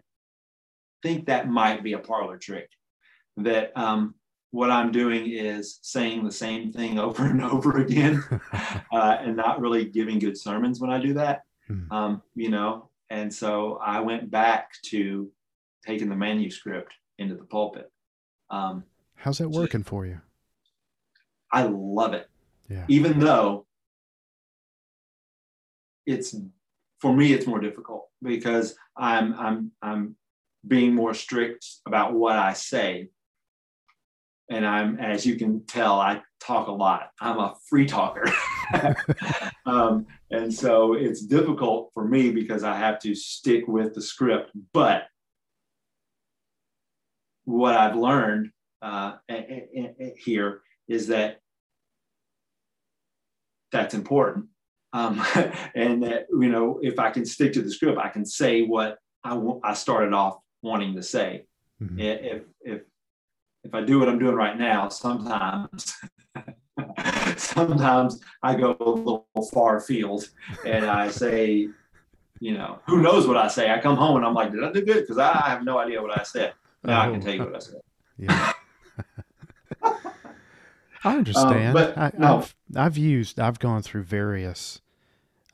think 1.03 1.27
that 1.27 1.49
might 1.49 1.83
be 1.83 1.95
a 1.95 1.99
parlor 1.99 2.39
trick. 2.39 2.69
That 3.37 3.73
um, 3.77 4.15
what 4.51 4.71
I'm 4.71 4.93
doing 4.93 5.31
is 5.31 5.79
saying 5.83 6.25
the 6.25 6.33
same 6.33 6.73
thing 6.73 6.99
over 6.99 7.27
and 7.27 7.43
over 7.43 7.79
again 7.79 8.23
uh, 8.93 9.17
and 9.21 9.37
not 9.37 9.61
really 9.61 9.85
giving 9.85 10.19
good 10.19 10.39
sermons 10.39 10.81
when 10.81 10.91
I 10.91 11.01
do 11.01 11.15
that. 11.15 11.43
Hmm. 11.67 11.93
Um, 11.93 12.23
you 12.35 12.51
know, 12.51 12.91
and 13.11 13.33
so 13.33 13.79
I 13.83 14.01
went 14.01 14.31
back 14.31 14.71
to 14.87 15.31
taking 15.87 16.09
the 16.09 16.17
manuscript 16.17 16.93
into 17.19 17.35
the 17.35 17.45
pulpit. 17.45 17.91
Um, 18.51 18.85
How's 19.17 19.39
that 19.39 19.51
working 19.51 19.83
for 19.83 20.07
you? 20.07 20.21
I 21.53 21.63
love 21.63 22.15
it. 22.15 22.29
Yeah. 22.69 22.85
Even 22.89 23.19
though 23.19 23.67
it's 26.07 26.35
for 27.01 27.15
me, 27.15 27.33
it's 27.33 27.47
more 27.47 27.61
difficult 27.61 28.09
because 28.23 28.77
I'm 28.97 29.35
I'm 29.35 29.73
I'm 29.83 30.17
being 30.67 30.95
more 30.95 31.15
strict 31.15 31.67
about 31.87 32.13
what 32.13 32.37
I 32.37 32.53
say 32.53 33.09
and 34.51 34.67
I'm, 34.67 34.99
as 34.99 35.27
you 35.27 35.37
can 35.37 35.65
tell, 35.67 36.01
I 36.01 36.23
talk 36.41 36.69
a 36.69 36.73
lot. 36.73 37.11
I'm 37.21 37.39
a 37.39 37.55
free 37.69 37.87
talker. 37.87 38.25
um, 39.67 40.07
and 40.31 40.53
so 40.53 40.95
it's 40.95 41.23
difficult 41.23 41.91
for 41.93 42.07
me 42.07 42.31
because 42.31 42.65
I 42.65 42.77
have 42.77 42.99
to 43.01 43.15
stick 43.15 43.69
with 43.69 43.95
the 43.95 44.03
script. 44.03 44.53
But 44.73 45.05
what 47.49 47.75
I've 47.75 47.97
learned 47.97 48.51
uh, 48.83 49.15
here 50.17 50.61
is 50.87 51.07
that 51.07 51.41
that's 53.73 53.95
important. 53.95 54.47
Um, 54.93 55.25
and 55.75 56.03
that, 56.03 56.27
you 56.31 56.51
know, 56.51 56.79
if 56.83 56.99
I 56.99 57.11
can 57.11 57.25
stick 57.25 57.55
to 57.55 57.63
the 57.63 57.71
script, 57.71 57.99
I 57.99 58.11
can 58.11 58.27
say 58.27 58.63
what 58.63 58.99
I, 59.25 59.31
w- 59.31 59.61
I 59.65 59.73
started 59.73 60.13
off 60.13 60.39
wanting 60.63 60.95
to 60.97 61.03
say. 61.03 61.47
Mm-hmm. 61.83 61.99
If, 61.99 62.43
if 62.61 62.83
if 63.65 63.75
I 63.75 63.83
do 63.83 63.99
what 63.99 64.09
I'm 64.09 64.19
doing 64.19 64.35
right 64.35 64.57
now, 64.57 64.89
sometimes 64.89 65.95
sometimes 67.37 68.21
I 68.43 68.55
go 68.55 68.77
a 68.79 68.91
little 68.91 69.27
far 69.53 69.77
afield 69.77 70.29
and 70.65 70.87
I 70.87 71.09
say, 71.09 71.69
you 72.41 72.53
know, 72.53 72.79
who 72.87 73.03
knows 73.03 73.27
what 73.27 73.37
I 73.37 73.49
say? 73.49 73.71
I 73.71 73.81
come 73.81 73.97
home 73.97 74.17
and 74.17 74.25
I'm 74.25 74.35
like, 74.35 74.53
did 74.53 74.65
I 74.65 74.73
do 74.73 74.85
good? 74.85 75.03
Because 75.03 75.19
I 75.19 75.49
have 75.49 75.65
no 75.65 75.79
idea 75.79 76.01
what 76.01 76.19
I 76.19 76.23
said. 76.23 76.55
Now 76.89 77.03
oh. 77.03 77.09
I 77.09 77.11
can 77.13 77.21
tell 77.21 77.35
you 77.35 77.45
what 77.45 77.55
I 77.55 77.59
said. 77.59 77.81
Yeah. 78.17 78.53
I 81.05 81.17
understand. 81.17 81.69
Um, 81.69 81.73
but 81.75 81.99
I, 81.99 82.13
no. 82.17 82.39
I've 82.39 82.55
I've 82.75 82.97
used 82.97 83.39
I've 83.39 83.59
gone 83.59 83.83
through 83.83 84.05
various 84.05 84.81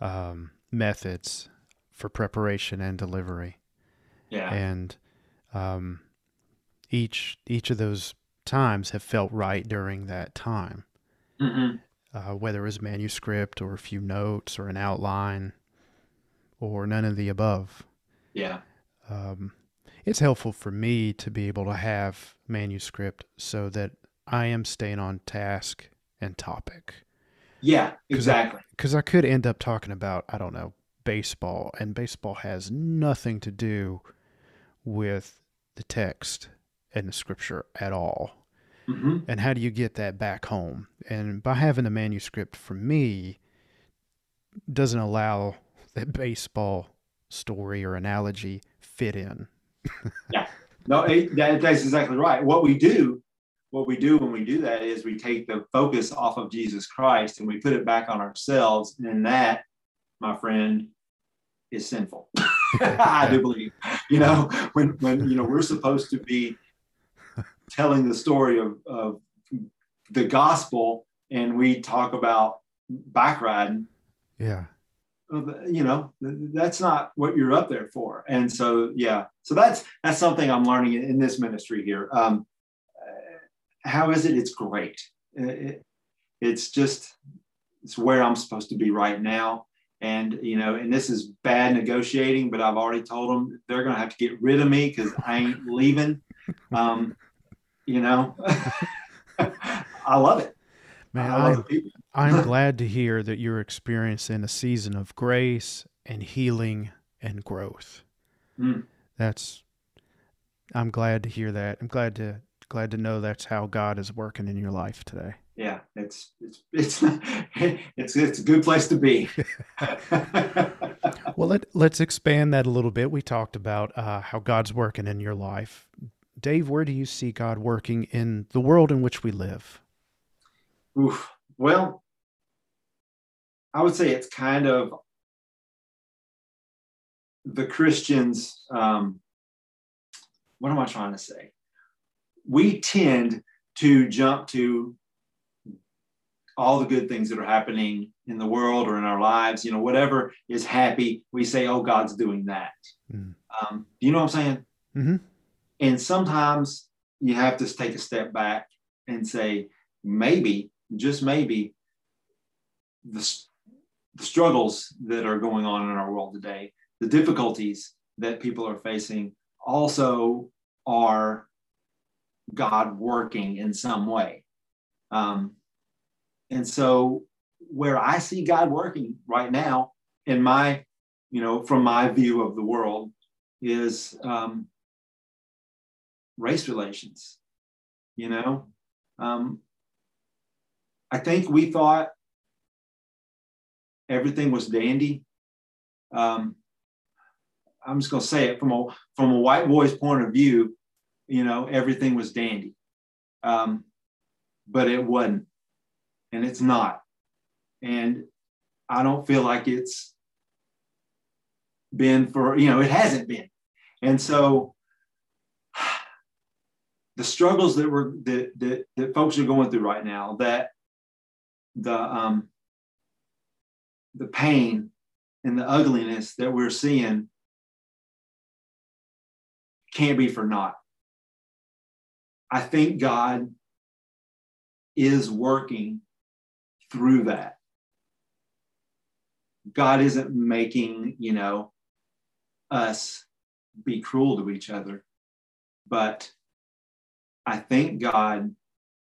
um, 0.01 0.53
methods 0.71 1.49
for 1.93 2.09
preparation 2.09 2.81
and 2.81 2.97
delivery. 2.97 3.59
Yeah. 4.31 4.53
And 4.55 4.97
um, 5.53 6.01
each 6.91 7.39
each 7.49 7.69
of 7.71 7.79
those 7.79 8.15
times 8.45 8.91
have 8.91 9.03
felt 9.03 9.33
right 9.33 9.67
during 9.67 10.07
that 10.07 10.37
time. 10.37 10.85
Mm-hmm. 11.41 11.77
Uh, 12.17 12.35
whether 12.37 12.61
it 12.61 12.67
was 12.67 12.81
manuscript 12.81 13.61
or 13.61 13.75
a 13.75 13.79
few 13.79 14.01
notes 14.01 14.57
or 14.57 14.69
an 14.69 14.77
outline 14.77 15.53
or 16.61 16.87
none 16.87 17.05
of 17.05 17.17
the 17.17 17.29
above. 17.29 17.83
Yeah. 18.33 18.61
Um, 19.11 19.53
it's 20.05 20.19
helpful 20.19 20.53
for 20.53 20.71
me 20.71 21.13
to 21.15 21.31
be 21.31 21.49
able 21.49 21.65
to 21.65 21.75
have 21.75 22.35
manuscript 22.47 23.25
so 23.37 23.69
that 23.71 23.93
I 24.27 24.47
am 24.47 24.65
staying 24.65 24.99
on 24.99 25.21
task 25.27 25.89
and 26.21 26.37
topic. 26.37 26.95
Yeah, 27.61 27.93
exactly. 28.11 28.61
Because 28.71 28.95
I, 28.95 28.99
I, 28.99 29.03
could 29.03 29.25
end 29.25 29.47
up 29.47 29.59
talking 29.59 29.93
about, 29.93 30.25
I 30.29 30.39
don't 30.39 30.53
know, 30.53 30.75
baseball, 31.05 31.71
and 31.79 31.95
baseball 31.95 32.35
has 32.35 32.71
nothing 32.71 33.41
to 33.41 33.51
do 33.51 34.01
with 34.85 35.41
the 35.77 35.85
text 35.85 36.49
in 36.95 37.07
the 37.07 37.13
scripture 37.13 37.65
at 37.79 37.93
all. 37.93 38.47
Mm-hmm. 38.89 39.19
And 39.29 39.41
how 39.41 39.55
do 39.55 39.61
you 39.61 39.71
get 39.71 39.95
that 39.95 40.19
back 40.19 40.47
home? 40.47 40.89
And 41.09 41.43
by 41.43 41.55
having 41.55 41.87
a 41.87 41.91
manuscript 41.91 42.55
for 42.55 42.75
me 42.75 43.39
doesn't 44.71 45.01
allow 45.01 45.57
that 45.95 46.13
baseball 46.13 46.89
story 47.29 47.85
or 47.85 47.95
analogy 47.95 48.63
fit 48.79 49.17
in. 49.17 49.49
Yeah, 50.33 50.47
no, 50.87 51.03
it, 51.03 51.35
that, 51.37 51.61
that's 51.61 51.83
exactly 51.83 52.17
right. 52.17 52.43
What 52.43 52.63
we 52.63 52.77
do, 52.77 53.23
what 53.71 53.87
we 53.87 53.97
do 53.97 54.19
when 54.19 54.33
we 54.33 54.45
do 54.45 54.61
that 54.63 54.83
is 54.83 55.05
we 55.05 55.19
take 55.19 55.47
the 55.47 55.65
focus 55.73 56.13
off 56.13 56.37
of 56.37 56.51
Jesus 56.51 56.87
Christ 56.87 57.39
and 57.39 57.49
we 57.49 57.59
put 57.59 57.73
it 57.73 57.85
back 57.85 58.09
on 58.09 58.21
ourselves, 58.21 58.97
and 58.99 59.25
that, 59.27 59.65
my 60.21 60.37
friend, 60.37 60.89
is 61.71 61.89
sinful. 61.89 62.29
I 62.81 63.29
do 63.31 63.41
believe. 63.41 63.73
You 64.11 64.21
know, 64.21 64.49
when 64.75 64.91
when 65.01 65.29
you 65.29 65.37
know 65.37 65.45
we're 65.45 65.63
supposed 65.63 66.11
to 66.11 66.19
be 66.19 66.57
telling 67.71 68.09
the 68.09 68.15
story 68.15 68.59
of, 68.59 68.79
of 68.87 69.21
the 70.11 70.25
gospel 70.25 71.07
and 71.31 71.57
we 71.57 71.81
talk 71.81 72.13
about 72.13 72.61
back 72.89 73.41
riding. 73.41 73.87
Yeah. 74.39 74.65
You 75.71 75.85
know, 75.85 76.13
that's 76.21 76.81
not 76.81 77.13
what 77.17 77.37
you're 77.37 77.53
up 77.53 77.69
there 77.69 77.89
for. 77.89 78.25
And 78.29 78.53
so, 78.53 78.93
yeah, 78.95 79.27
so 79.43 79.55
that's, 79.55 79.85
that's 80.03 80.19
something 80.19 80.51
I'm 80.51 80.65
learning 80.65 80.95
in 80.95 81.19
this 81.19 81.39
ministry 81.39 81.85
here. 81.85 82.09
Um, 82.13 82.47
how 83.85 84.11
is 84.11 84.25
it? 84.25 84.37
It's 84.37 84.55
great. 84.55 85.01
It, 85.35 85.83
it's 86.41 86.71
just, 86.71 87.15
it's 87.83 87.99
where 87.99 88.23
I'm 88.23 88.37
supposed 88.37 88.71
to 88.71 88.77
be 88.77 88.91
right 88.91 89.21
now. 89.21 89.67
And, 90.01 90.39
you 90.43 90.59
know, 90.59 90.75
and 90.75 90.93
this 90.93 91.09
is 91.11 91.33
bad 91.43 91.75
negotiating, 91.75 92.51
but 92.51 92.61
I've 92.61 92.77
already 92.77 93.03
told 93.03 93.31
them 93.31 93.61
they're 93.69 93.85
going 93.85 93.95
to 93.95 94.01
have 94.01 94.11
to 94.11 94.17
get 94.17 94.41
rid 94.43 94.61
of 94.61 94.69
me 94.69 94.89
because 94.89 95.13
I 95.27 95.39
ain't 95.39 95.67
leaving. 95.67 96.21
Um, 96.73 97.17
you 97.87 98.01
know 98.01 98.35
i 99.39 100.17
love 100.17 100.41
it 100.41 100.54
man 101.15 101.31
I 101.31 101.51
am 101.53 101.65
I'm 102.15 102.43
glad 102.51 102.79
to 102.79 102.89
hear 102.89 103.23
that 103.23 103.39
you're 103.39 103.61
experiencing 103.61 104.45
a 104.45 104.49
season 104.49 104.97
of 104.97 105.15
grace 105.15 105.87
and 106.05 106.23
healing 106.23 106.91
and 107.23 107.43
growth. 107.45 108.03
Mm. 108.61 108.85
that's 109.19 109.65
i'm 110.75 110.91
glad 110.91 111.25
to 111.25 111.29
hear 111.29 111.51
that. 111.51 111.79
I'm 111.81 111.89
glad 111.89 112.15
to 112.17 112.41
glad 112.69 112.91
to 112.93 112.97
know 112.97 113.21
that's 113.21 113.47
how 113.47 113.67
god 113.67 113.99
is 113.99 114.15
working 114.15 114.49
in 114.49 114.57
your 114.57 114.71
life 114.71 115.05
today. 115.05 115.35
Yeah 115.57 115.81
it's 115.97 116.33
it's 116.41 116.63
it's 116.73 117.03
it's, 117.97 118.17
it's 118.17 118.39
a 118.39 118.43
good 118.43 118.63
place 118.63 118.89
to 118.89 118.97
be. 118.97 119.29
Well 121.37 121.49
let, 121.49 121.65
let's 121.75 122.01
expand 122.01 122.55
that 122.55 122.67
a 122.67 122.71
little 122.71 122.91
bit. 122.91 123.11
We 123.11 123.23
talked 123.23 123.57
about 123.57 123.97
uh, 123.99 124.21
how 124.21 124.39
god's 124.39 124.73
working 124.73 125.07
in 125.07 125.21
your 125.21 125.35
life. 125.35 125.89
Dave, 126.39 126.69
where 126.69 126.85
do 126.85 126.93
you 126.93 127.07
see 127.07 127.33
God 127.33 127.59
working 127.59 128.05
in 128.05 128.47
the 128.51 128.61
world 128.61 128.93
in 128.93 129.03
which 129.03 129.23
we 129.23 129.33
live? 129.33 129.81
Oof. 130.99 131.31
Well, 131.59 132.03
I 133.73 133.83
would 133.83 133.95
say 133.95 134.11
it's 134.11 134.29
kind 134.29 134.67
of 134.67 134.95
the 137.45 137.67
Christians. 137.67 138.63
Um, 138.71 139.21
what 140.59 140.71
am 140.71 140.79
I 140.79 140.87
trying 140.87 141.13
to 141.13 141.19
say? 141.19 141.53
We 142.49 142.81
tend 142.81 143.43
to 143.77 144.09
jump 144.09 144.49
to 144.49 144.95
all 146.57 146.79
the 146.79 146.87
good 146.87 147.09
things 147.09 147.29
that 147.29 147.39
are 147.39 147.45
happening 147.45 148.13
in 148.27 148.39
the 148.39 148.47
world 148.47 148.89
or 148.89 148.97
in 148.97 149.05
our 149.05 149.21
lives, 149.21 149.65
you 149.65 149.73
know, 149.73 149.81
whatever 149.81 150.33
is 150.49 150.65
happy, 150.65 151.23
we 151.33 151.45
say, 151.45 151.67
oh, 151.67 151.83
God's 151.83 152.15
doing 152.15 152.45
that. 152.47 152.73
Mm. 153.13 153.35
Um, 153.61 153.87
you 154.01 154.13
know 154.13 154.19
what 154.19 154.35
I'm 154.35 154.43
saying? 154.43 154.65
Mm-hmm. 154.97 155.17
And 155.81 156.01
sometimes 156.01 156.89
you 157.21 157.35
have 157.35 157.57
to 157.59 157.77
take 157.77 157.95
a 157.95 157.99
step 157.99 158.33
back 158.33 158.69
and 159.09 159.27
say, 159.27 159.69
maybe, 160.03 160.71
just 160.99 161.23
maybe, 161.23 161.75
the, 163.05 163.21
the 164.15 164.25
struggles 164.25 164.95
that 165.07 165.27
are 165.27 165.39
going 165.39 165.67
on 165.67 165.91
in 165.91 165.97
our 165.97 166.13
world 166.13 166.35
today, 166.35 166.73
the 167.01 167.07
difficulties 167.07 167.93
that 168.19 168.41
people 168.41 168.67
are 168.67 168.79
facing, 168.79 169.33
also 169.65 170.49
are 170.87 171.47
God 172.53 172.99
working 172.99 173.57
in 173.57 173.73
some 173.73 174.07
way. 174.07 174.45
Um, 175.11 175.53
and 176.51 176.67
so, 176.67 177.25
where 177.59 177.99
I 177.99 178.19
see 178.19 178.45
God 178.45 178.71
working 178.71 179.17
right 179.27 179.51
now, 179.51 179.93
in 180.27 180.43
my, 180.43 180.85
you 181.31 181.41
know, 181.41 181.63
from 181.63 181.83
my 181.83 182.09
view 182.09 182.43
of 182.43 182.55
the 182.55 182.63
world, 182.63 183.11
is 183.63 184.17
um, 184.23 184.67
race 186.39 186.69
relations. 186.69 187.39
You 188.17 188.29
know, 188.29 188.67
um, 189.19 189.59
I 191.15 191.19
think 191.19 191.49
we 191.49 191.71
thought 191.71 192.09
everything 194.09 194.51
was 194.51 194.67
dandy. 194.67 195.23
Um, 196.13 196.57
I'm 197.87 198.01
just 198.01 198.11
going 198.11 198.21
to 198.21 198.27
say 198.27 198.49
it 198.49 198.59
from 198.59 198.73
a 198.73 198.87
from 199.15 199.31
a 199.31 199.39
white 199.39 199.69
boy's 199.69 199.97
point 199.97 200.25
of 200.25 200.33
view. 200.33 200.77
You 201.29 201.45
know, 201.45 201.67
everything 201.67 202.17
was 202.17 202.33
dandy, 202.33 202.75
um, 203.45 203.85
but 204.67 204.89
it 204.89 205.05
wasn't, 205.05 205.47
and 206.33 206.45
it's 206.45 206.61
not, 206.61 207.01
and 207.81 208.25
I 208.89 209.05
don't 209.05 209.25
feel 209.25 209.43
like 209.43 209.69
it's 209.69 210.15
been 211.95 212.27
for 212.27 212.59
you 212.59 212.71
know 212.71 212.81
it 212.81 212.91
hasn't 212.91 213.29
been, 213.29 213.49
and 214.03 214.21
so 214.21 214.75
the 217.17 217.23
struggles 217.23 217.77
that 217.77 217.89
we're 217.89 218.11
that, 218.25 218.51
that 218.57 218.85
that 218.97 219.15
folks 219.15 219.39
are 219.39 219.45
going 219.45 219.71
through 219.71 219.87
right 219.87 220.05
now 220.05 220.35
that 220.41 220.71
the 221.77 221.95
um 221.95 222.49
the 224.15 224.27
pain 224.27 224.91
and 225.43 225.59
the 225.59 225.69
ugliness 225.69 226.35
that 226.37 226.53
we're 226.53 226.71
seeing 226.71 227.29
can't 229.93 230.19
be 230.19 230.29
for 230.29 230.47
naught. 230.47 230.75
I 232.51 232.61
think 232.61 233.01
God 233.01 233.53
is 234.97 235.31
working 235.31 236.01
through 236.91 237.25
that. 237.25 237.59
God 239.73 240.01
isn't 240.01 240.35
making, 240.35 241.17
you 241.19 241.33
know, 241.33 241.73
us 242.71 243.25
be 243.85 244.01
cruel 244.01 244.37
to 244.39 244.51
each 244.51 244.71
other, 244.71 245.05
but 245.89 246.31
I 247.47 247.59
think 247.59 248.01
God 248.01 248.55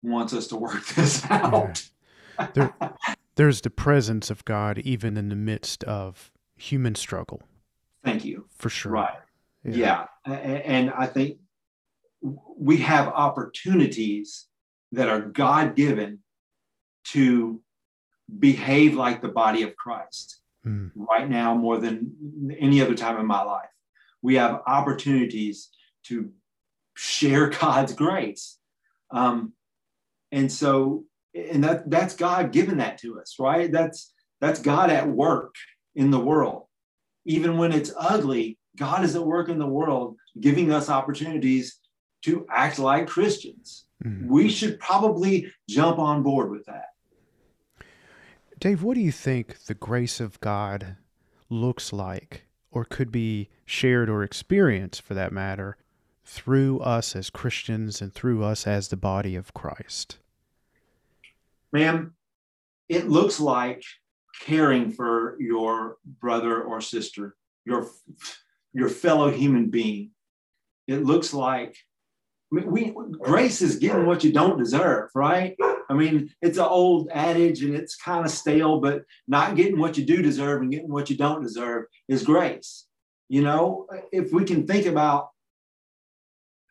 wants 0.03 0.33
us 0.35 0.49
to 0.49 0.57
work 0.57 0.85
this 0.95 1.25
out. 1.31 1.83
There, 2.55 2.75
there's 3.37 3.61
the 3.61 3.71
presence 3.71 4.31
of 4.31 4.45
God 4.45 4.79
even 4.79 5.17
in 5.17 5.29
the 5.29 5.37
midst 5.37 5.85
of 5.85 6.31
human 6.57 6.95
struggle. 6.95 7.43
Thank 8.05 8.25
you. 8.25 8.47
For 8.57 8.69
sure. 8.69 8.93
Right. 8.93 9.15
Yeah. 9.65 10.07
yeah. 10.27 10.35
And 10.35 10.91
I 10.91 11.07
think 11.07 11.39
we 12.57 12.79
have 12.79 13.09
opportunities 13.09 14.47
that 14.93 15.09
are 15.09 15.21
God 15.21 15.77
given 15.77 16.21
to 17.05 17.61
behave 18.39 18.95
like 18.95 19.23
the 19.23 19.29
body 19.29 19.63
of 19.63 19.77
Christ 19.77 20.41
mm. 20.67 20.91
right 20.95 21.29
now 21.29 21.55
more 21.55 21.79
than 21.79 22.55
any 22.59 22.81
other 22.81 22.95
time 22.95 23.19
in 23.19 23.27
my 23.27 23.43
life. 23.43 23.69
We 24.23 24.35
have 24.37 24.61
opportunities 24.67 25.71
to 26.05 26.31
share 26.95 27.49
God's 27.61 27.95
grace. 27.95 28.59
Um, 29.11 29.53
and 30.33 30.51
so, 30.51 31.05
and 31.35 31.63
that 31.65 31.89
that's 31.89 32.15
God 32.15 32.53
giving 32.53 32.79
that 32.79 32.99
to 32.99 33.21
us, 33.21 33.37
right? 33.39 33.71
That's 33.71 34.13
that's 34.41 34.61
God 34.61 34.91
at 34.91 35.09
work 35.09 35.55
in 35.95 36.11
the 36.11 36.21
world. 36.21 36.67
Even 37.25 37.59
when 37.59 37.73
it's 37.73 37.93
ugly, 37.97 38.59
God 38.77 39.05
is 39.05 39.15
at 39.15 39.25
work 39.25 39.49
in 39.49 39.59
the 39.59 39.67
world, 39.67 40.17
giving 40.41 40.73
us 40.73 40.89
opportunities 40.89 41.79
to 42.23 42.47
act 42.51 42.79
like 42.79 43.07
Christians. 43.07 43.87
Mm-hmm. 44.05 44.29
We 44.29 44.49
should 44.49 44.79
probably 44.81 45.53
jump 45.69 45.99
on 45.99 46.23
board 46.23 46.51
with 46.51 46.65
that. 46.67 46.87
Dave, 48.59 48.83
what 48.83 48.95
do 48.95 49.01
you 49.01 49.13
think 49.13 49.65
the 49.65 49.75
grace 49.75 50.21
of 50.21 50.41
God 50.41 50.97
looks 51.49 51.93
like, 51.93 52.45
or 52.71 52.85
could 52.85 53.11
be 53.11 53.49
shared 53.65 54.09
or 54.09 54.23
experienced 54.23 55.03
for 55.03 55.15
that 55.15 55.33
matter, 55.33 55.77
through 56.25 56.81
us 56.81 57.17
as 57.17 57.31
Christians 57.31 58.01
and 58.01 58.13
through 58.13 58.45
us 58.45 58.67
as 58.67 58.89
the 58.89 58.97
body 58.97 59.35
of 59.35 59.55
Christ? 59.55 60.19
Ma'am, 61.73 62.15
it 62.89 63.09
looks 63.09 63.41
like 63.41 63.83
caring 64.41 64.91
for 64.91 65.37
your 65.39 65.97
brother 66.21 66.63
or 66.63 66.81
sister, 66.81 67.37
your 67.65 67.89
your 68.73 68.89
fellow 68.89 69.31
human 69.31 69.71
being. 69.71 70.11
It 70.87 71.05
looks 71.05 71.35
like 71.35 71.77
we, 72.51 72.93
grace 73.13 73.63
is 73.63 73.77
getting 73.77 74.07
what 74.07 74.25
you 74.25 74.33
don't 74.33 74.59
deserve, 74.59 75.11
right? 75.15 75.57
I 75.89 75.95
mean, 75.95 76.31
it's 76.43 76.59
an 76.59 76.65
old 76.65 77.09
adage 77.13 77.63
and 77.63 77.75
it's 77.75 77.95
kind 77.97 78.25
of 78.25 78.31
stale, 78.31 78.81
but 78.81 79.03
not 79.29 79.55
getting 79.55 79.79
what 79.79 79.97
you 79.97 80.05
do 80.05 80.21
deserve 80.21 80.63
and 80.63 80.71
getting 80.71 80.91
what 80.91 81.11
you 81.11 81.17
don't 81.17 81.43
deserve 81.43 81.85
is 82.09 82.25
grace. 82.25 82.87
You 83.29 83.43
know, 83.43 83.87
if 84.11 84.33
we 84.33 84.45
can 84.45 84.67
think 84.67 84.87
about 84.87 85.31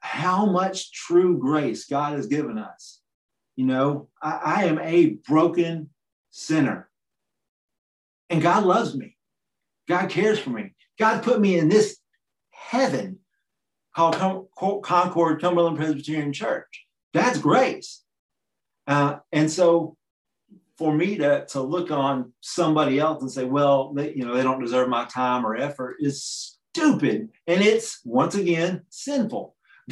how 0.02 0.45
much 0.45 0.91
true 0.91 1.38
grace 1.38 1.86
God 1.86 2.14
has 2.14 2.28
given 2.28 2.58
us. 2.58 2.99
You 3.60 3.66
know, 3.66 4.07
I, 4.24 4.39
I 4.45 4.64
am 4.68 4.80
a 4.80 5.18
broken 5.28 5.89
sinner, 6.30 6.89
and 8.30 8.41
God 8.41 8.64
loves 8.64 8.95
me. 8.95 9.18
God 9.86 10.10
cares 10.10 10.39
for 10.39 10.51
me. 10.51 10.76
God 10.97 11.24
put 11.24 11.41
me 11.41 11.60
in 11.60 11.68
this 11.68 11.97
heaven 12.51 13.20
called 13.93 14.16
Concord 14.55 15.41
Cumberland 15.41 15.76
Presbyterian 15.76 16.32
Church. 16.32 16.86
That's 17.14 17.38
grace. 17.38 18.01
Uh, 18.88 19.18
and 19.34 19.51
so 19.51 19.97
for 20.78 20.95
me 20.95 21.18
to, 21.18 21.45
to 21.47 21.62
look 21.62 21.91
on 21.91 22.32
somebody 22.39 22.97
else 22.97 23.22
and 23.22 23.30
say, 23.30 23.43
well, 23.43 23.93
they, 23.93 24.14
you 24.14 24.26
know, 24.26 24.38
they 24.38 24.43
don't 24.43 24.62
deserve 24.62 24.88
my 24.88 25.03
time 25.03 25.45
or 25.45 25.57
effort 25.57 25.97
is 25.99 26.24
stupid. 26.74 27.28
And 27.45 27.62
it's 27.62 27.99
once 28.05 28.36
again 28.36 28.84
sinful. 28.88 29.53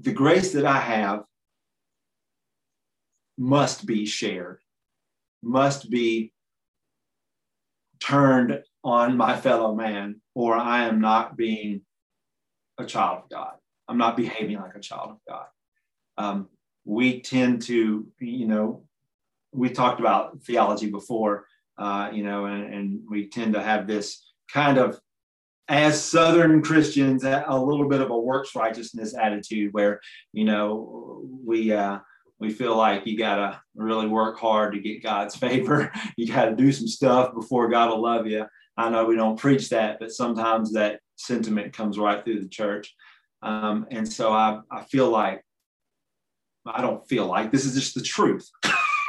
the 0.00 0.12
grace 0.12 0.50
that 0.54 0.66
I 0.66 0.80
have 0.80 1.22
must 3.38 3.86
be 3.86 4.04
shared, 4.04 4.58
must 5.42 5.88
be 5.90 6.32
turned 8.00 8.62
on 8.84 9.16
my 9.16 9.36
fellow 9.36 9.74
man, 9.74 10.20
or 10.34 10.56
I 10.56 10.84
am 10.84 11.00
not 11.00 11.36
being 11.36 11.82
a 12.78 12.84
child 12.84 13.24
of 13.24 13.30
God. 13.30 13.54
I'm 13.88 13.98
not 13.98 14.16
behaving 14.16 14.56
like 14.56 14.74
a 14.74 14.80
child 14.80 15.10
of 15.10 15.18
God. 15.28 15.46
Um, 16.18 16.48
we 16.84 17.20
tend 17.20 17.62
to, 17.62 18.06
you 18.18 18.46
know, 18.46 18.84
we 19.52 19.70
talked 19.70 20.00
about 20.00 20.42
theology 20.42 20.90
before, 20.90 21.46
uh, 21.78 22.10
you 22.12 22.24
know, 22.24 22.46
and, 22.46 22.74
and 22.74 23.00
we 23.08 23.28
tend 23.28 23.54
to 23.54 23.62
have 23.62 23.86
this 23.86 24.32
kind 24.52 24.78
of 24.78 25.00
as 25.68 26.02
Southern 26.02 26.62
Christians, 26.62 27.24
a 27.24 27.44
little 27.50 27.88
bit 27.88 28.00
of 28.00 28.10
a 28.10 28.18
works 28.18 28.54
righteousness 28.54 29.14
attitude 29.14 29.72
where, 29.74 30.00
you 30.32 30.44
know, 30.44 31.22
we, 31.44 31.72
uh, 31.72 31.98
we 32.40 32.50
feel 32.50 32.76
like 32.76 33.06
you 33.06 33.18
got 33.18 33.36
to 33.36 33.60
really 33.74 34.06
work 34.06 34.38
hard 34.38 34.74
to 34.74 34.80
get 34.80 35.02
God's 35.02 35.36
favor. 35.36 35.92
You 36.16 36.32
got 36.32 36.46
to 36.46 36.56
do 36.56 36.72
some 36.72 36.88
stuff 36.88 37.32
before 37.34 37.68
God 37.68 37.90
will 37.90 38.02
love 38.02 38.26
you. 38.26 38.44
I 38.76 38.90
know 38.90 39.04
we 39.04 39.16
don't 39.16 39.38
preach 39.38 39.68
that, 39.70 39.98
but 40.00 40.12
sometimes 40.12 40.72
that 40.72 41.00
sentiment 41.16 41.72
comes 41.72 41.98
right 41.98 42.24
through 42.24 42.40
the 42.40 42.48
church. 42.48 42.94
Um, 43.42 43.86
and 43.90 44.10
so 44.10 44.32
I, 44.32 44.60
I 44.70 44.82
feel 44.84 45.10
like, 45.10 45.44
I 46.66 46.82
don't 46.82 47.06
feel 47.08 47.26
like 47.26 47.52
this 47.52 47.64
is 47.64 47.74
just 47.74 47.94
the 47.94 48.02
truth. 48.02 48.48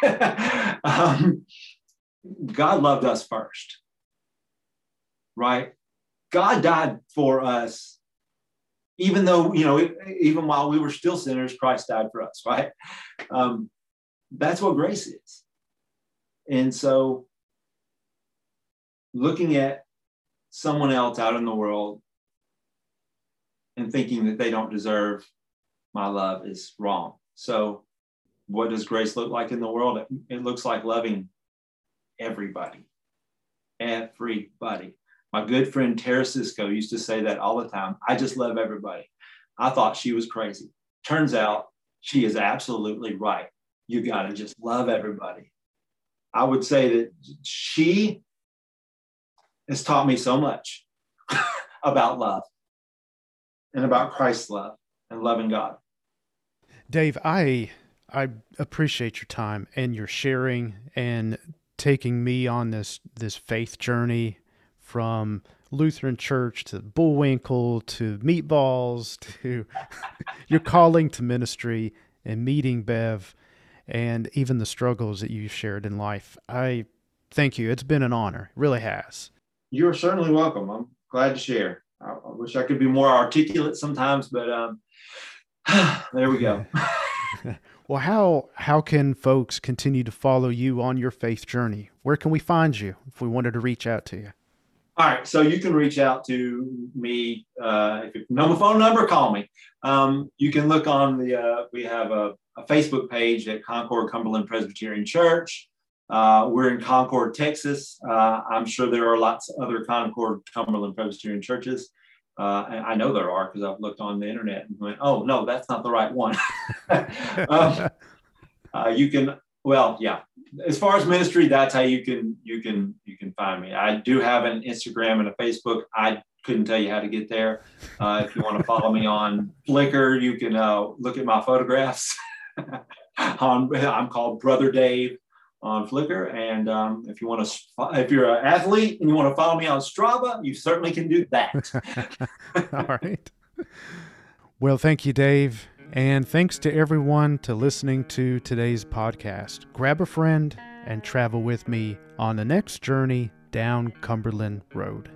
um, 0.84 1.46
God 2.52 2.82
loved 2.82 3.06
us 3.06 3.26
first, 3.26 3.80
right? 5.36 5.74
God 6.32 6.62
died 6.62 7.00
for 7.14 7.42
us, 7.44 7.99
even 9.00 9.24
though, 9.26 9.54
you 9.54 9.66
know, 9.66 9.80
even 10.20 10.46
while 10.46 10.70
we 10.70 10.78
were 10.78 10.92
still 10.92 11.18
sinners, 11.18 11.56
Christ 11.56 11.88
died 11.88 12.08
for 12.12 12.22
us, 12.22 12.44
right? 12.46 12.72
Um, 13.32 13.70
that's 14.32 14.62
what 14.62 14.76
grace 14.76 15.08
is. 15.08 15.44
And 16.50 16.74
so, 16.74 17.26
looking 19.14 19.56
at 19.56 19.84
someone 20.52 20.92
else 20.92 21.18
out 21.18 21.36
in 21.36 21.46
the 21.46 21.56
world 21.56 22.02
and 23.78 23.92
thinking 23.92 24.26
that 24.26 24.38
they 24.38 24.52
don't 24.52 24.72
deserve 24.72 25.28
my 25.94 26.08
love 26.08 26.46
is 26.46 26.74
wrong. 26.78 27.14
So, 27.36 27.86
what 28.48 28.70
does 28.70 28.84
grace 28.84 29.16
look 29.16 29.30
like 29.30 29.52
in 29.52 29.60
the 29.60 29.72
world? 29.72 29.98
It, 30.00 30.08
it 30.30 30.44
looks 30.44 30.66
like 30.66 30.84
loving 30.84 31.30
everybody. 32.20 32.86
Everybody. 33.80 34.96
My 35.32 35.46
good 35.46 35.72
friend 35.72 35.98
Tara 35.98 36.26
Cisco 36.26 36.68
used 36.68 36.90
to 36.90 37.00
say 37.00 37.22
that 37.22 37.38
all 37.38 37.58
the 37.58 37.70
time. 37.70 37.98
I 38.08 38.16
just 38.16 38.38
love 38.38 38.58
everybody. 38.58 39.10
I 39.58 39.70
thought 39.70 39.96
she 39.96 40.14
was 40.14 40.26
crazy. 40.26 40.70
Turns 41.06 41.34
out 41.34 41.68
she 42.02 42.26
is 42.26 42.36
absolutely 42.36 43.16
right. 43.16 43.48
You 43.88 44.02
got 44.02 44.24
to 44.24 44.34
just 44.34 44.56
love 44.60 44.90
everybody. 44.90 45.52
I 46.34 46.44
would 46.44 46.64
say 46.64 46.98
that 46.98 47.12
she 47.44 48.22
has 49.68 49.84
taught 49.84 50.08
me 50.08 50.18
so 50.18 50.40
much 50.40 50.86
about 51.84 52.20
love 52.20 52.44
and 53.74 53.86
about 53.86 54.12
Christ's 54.12 54.50
love 54.50 54.76
and 55.10 55.22
loving 55.22 55.50
God. 55.50 55.76
Dave, 56.90 57.18
I 57.24 57.70
I 58.12 58.30
appreciate 58.58 59.18
your 59.18 59.28
time 59.28 59.68
and 59.76 59.96
your 59.96 60.08
sharing 60.08 60.76
and 60.96 61.38
taking 61.78 62.24
me 62.24 62.48
on 62.48 62.72
this 62.72 63.00
this 63.16 63.36
faith 63.36 63.78
journey 63.78 64.40
from 64.90 65.44
Lutheran 65.70 66.18
church 66.18 66.64
to 66.64 66.80
Bullwinkle 66.80 67.82
to 67.82 68.18
meatballs 68.18 69.20
to 69.42 69.68
your 70.48 70.60
calling 70.60 71.12
to 71.12 71.22
ministry 71.22 71.94
and 72.26 72.44
meeting 72.44 72.82
Bev 72.82 73.36
and 73.88 74.30
even 74.34 74.58
the 74.58 74.66
struggles 74.66 75.22
that 75.22 75.30
you've 75.30 75.52
shared 75.52 75.86
in 75.86 76.00
life. 76.00 76.38
I 76.48 76.86
thank 77.30 77.60
you. 77.60 77.70
It's 77.70 77.84
been 77.84 78.02
an 78.02 78.14
honor. 78.14 78.50
It 78.56 78.60
really 78.60 78.80
has. 78.80 79.30
You're 79.70 79.94
certainly 79.94 80.32
welcome. 80.32 80.72
I'm 80.72 80.88
glad 81.12 81.36
to 81.36 81.40
share. 81.40 81.84
I, 82.02 82.10
I 82.10 82.32
wish 82.34 82.56
I 82.56 82.64
could 82.64 82.80
be 82.80 82.88
more 82.88 83.10
articulate 83.10 83.78
sometimes, 83.78 84.28
but 84.30 84.50
um, 84.50 84.80
there 86.14 86.32
we 86.32 86.40
go. 86.40 86.66
well, 87.88 88.00
how 88.00 88.50
how 88.56 88.82
can 88.82 89.14
folks 89.14 89.60
continue 89.60 90.04
to 90.04 90.12
follow 90.12 90.50
you 90.50 90.82
on 90.82 90.98
your 90.98 91.12
faith 91.12 91.46
journey? 91.46 91.92
Where 92.02 92.18
can 92.18 92.32
we 92.32 92.40
find 92.40 92.80
you 92.80 92.96
if 93.08 93.22
we 93.22 93.28
wanted 93.28 93.54
to 93.54 93.60
reach 93.60 93.86
out 93.86 94.06
to 94.08 94.18
you? 94.18 94.32
All 95.00 95.06
right, 95.06 95.26
so 95.26 95.40
you 95.40 95.60
can 95.60 95.74
reach 95.74 95.98
out 95.98 96.26
to 96.26 96.90
me 96.94 97.48
uh, 97.62 98.02
if 98.04 98.16
you 98.16 98.26
know 98.30 98.50
my 98.50 98.60
phone 98.60 98.80
number, 98.80 99.08
call 99.08 99.32
me. 99.32 99.50
Um, 99.82 100.30
you 100.38 100.52
can 100.52 100.68
look 100.68 100.88
on 100.88 101.18
the 101.18 101.40
uh, 101.42 101.64
we 101.72 101.86
have 101.86 102.12
a, 102.12 102.34
a, 102.58 102.66
Facebook 102.66 103.10
page 103.10 103.48
at 103.48 103.64
Concord 103.64 104.12
Cumberland 104.12 104.48
Presbyterian 104.48 105.06
Church. 105.06 105.70
Uh, 106.10 106.50
we're 106.52 106.72
in 106.76 106.82
Concord, 106.82 107.34
Texas. 107.34 107.98
Uh, 108.06 108.42
I'm 108.52 108.66
sure 108.66 108.92
there 108.92 109.08
are 109.08 109.18
lots 109.18 109.48
of 109.50 109.64
other 109.64 109.86
Concord 109.86 110.42
Cumberland 110.54 110.98
Presbyterian 110.98 111.42
churches. 111.42 111.92
Uh, 112.38 112.66
and 112.70 112.86
I 112.86 112.96
know 112.96 113.14
there 113.14 113.32
are 113.32 113.46
because 113.46 113.64
I've 113.64 113.80
looked 113.80 114.02
on 114.02 114.20
the 114.20 114.28
internet 114.28 114.66
and 114.68 114.78
went, 114.82 114.98
oh 115.00 115.24
no, 115.24 115.46
that's 115.46 115.70
not 115.70 115.82
the 115.84 115.92
right 115.92 116.12
one. 116.12 116.36
um, 116.90 117.90
uh, 118.74 118.90
you 118.94 119.10
can 119.10 119.38
well, 119.64 119.98
yeah. 120.00 120.20
As 120.66 120.78
far 120.78 120.98
as 120.98 121.06
ministry, 121.06 121.48
that's 121.48 121.74
how 121.74 121.82
you 121.82 122.04
can 122.04 122.38
you 122.44 122.62
can 122.62 122.96
you 123.06 123.18
can 123.18 123.34
find 123.34 123.62
me. 123.62 123.74
I 123.74 123.98
do 123.98 124.20
have 124.20 124.46
an 124.46 124.62
Instagram 124.62 125.20
and 125.20 125.28
a 125.28 125.34
Facebook. 125.34 125.84
I 125.94 126.22
couldn't 126.44 126.66
tell 126.66 126.80
you 126.80 126.90
how 126.90 127.00
to 127.00 127.08
get 127.08 127.30
there. 127.30 127.64
Uh, 128.00 128.24
if 128.26 128.36
you 128.36 128.42
want 128.42 128.58
to 128.58 128.64
follow 128.64 128.92
me 128.92 129.06
on 129.06 129.52
Flickr, 129.68 130.22
you 130.22 130.38
can 130.38 130.56
uh, 130.56 130.88
look 130.98 131.18
at 131.18 131.26
my 131.26 131.42
photographs. 131.42 132.18
on 133.18 133.74
I'm 133.76 134.10
called 134.10 134.40
Brother 134.40 134.72
Dave 134.72 135.18
on 135.62 135.88
Flickr, 135.88 136.34
and 136.34 136.70
um, 136.70 137.04
if 137.08 137.22
you 137.22 137.28
want 137.28 137.46
to, 137.46 137.90
if 138.00 138.12
you're 138.12 138.34
an 138.34 138.46
athlete 138.46 139.02
and 139.02 139.10
you 139.10 139.16
want 139.16 139.30
to 139.30 139.36
follow 139.36 139.60
me 139.60 139.68
on 139.68 139.80
Strava, 139.80 140.40
you 140.44 140.54
certainly 140.54 140.92
can 140.92 141.08
do 141.08 141.26
that. 141.32 141.72
All 142.74 142.98
right. 143.02 143.30
Well, 144.60 144.78
thank 144.78 145.06
you, 145.06 145.14
Dave. 145.14 145.68
And 145.94 146.28
thanks 146.28 146.60
to 146.60 146.74
everyone 146.74 147.40
to 147.40 147.56
listening 147.56 148.04
to 148.06 148.40
today's 148.42 148.86
podcast. 148.86 149.66
Grab 149.74 150.02
a 150.02 150.06
friend 150.06 150.56
and 150.86 151.04
travel 151.04 151.42
with 151.42 151.68
me 151.68 151.98
on 152.20 152.36
the 152.36 152.46
next 152.46 152.84
journey 152.84 153.32
down 153.52 153.92
Cumberland 154.02 154.62
Road. 154.74 155.10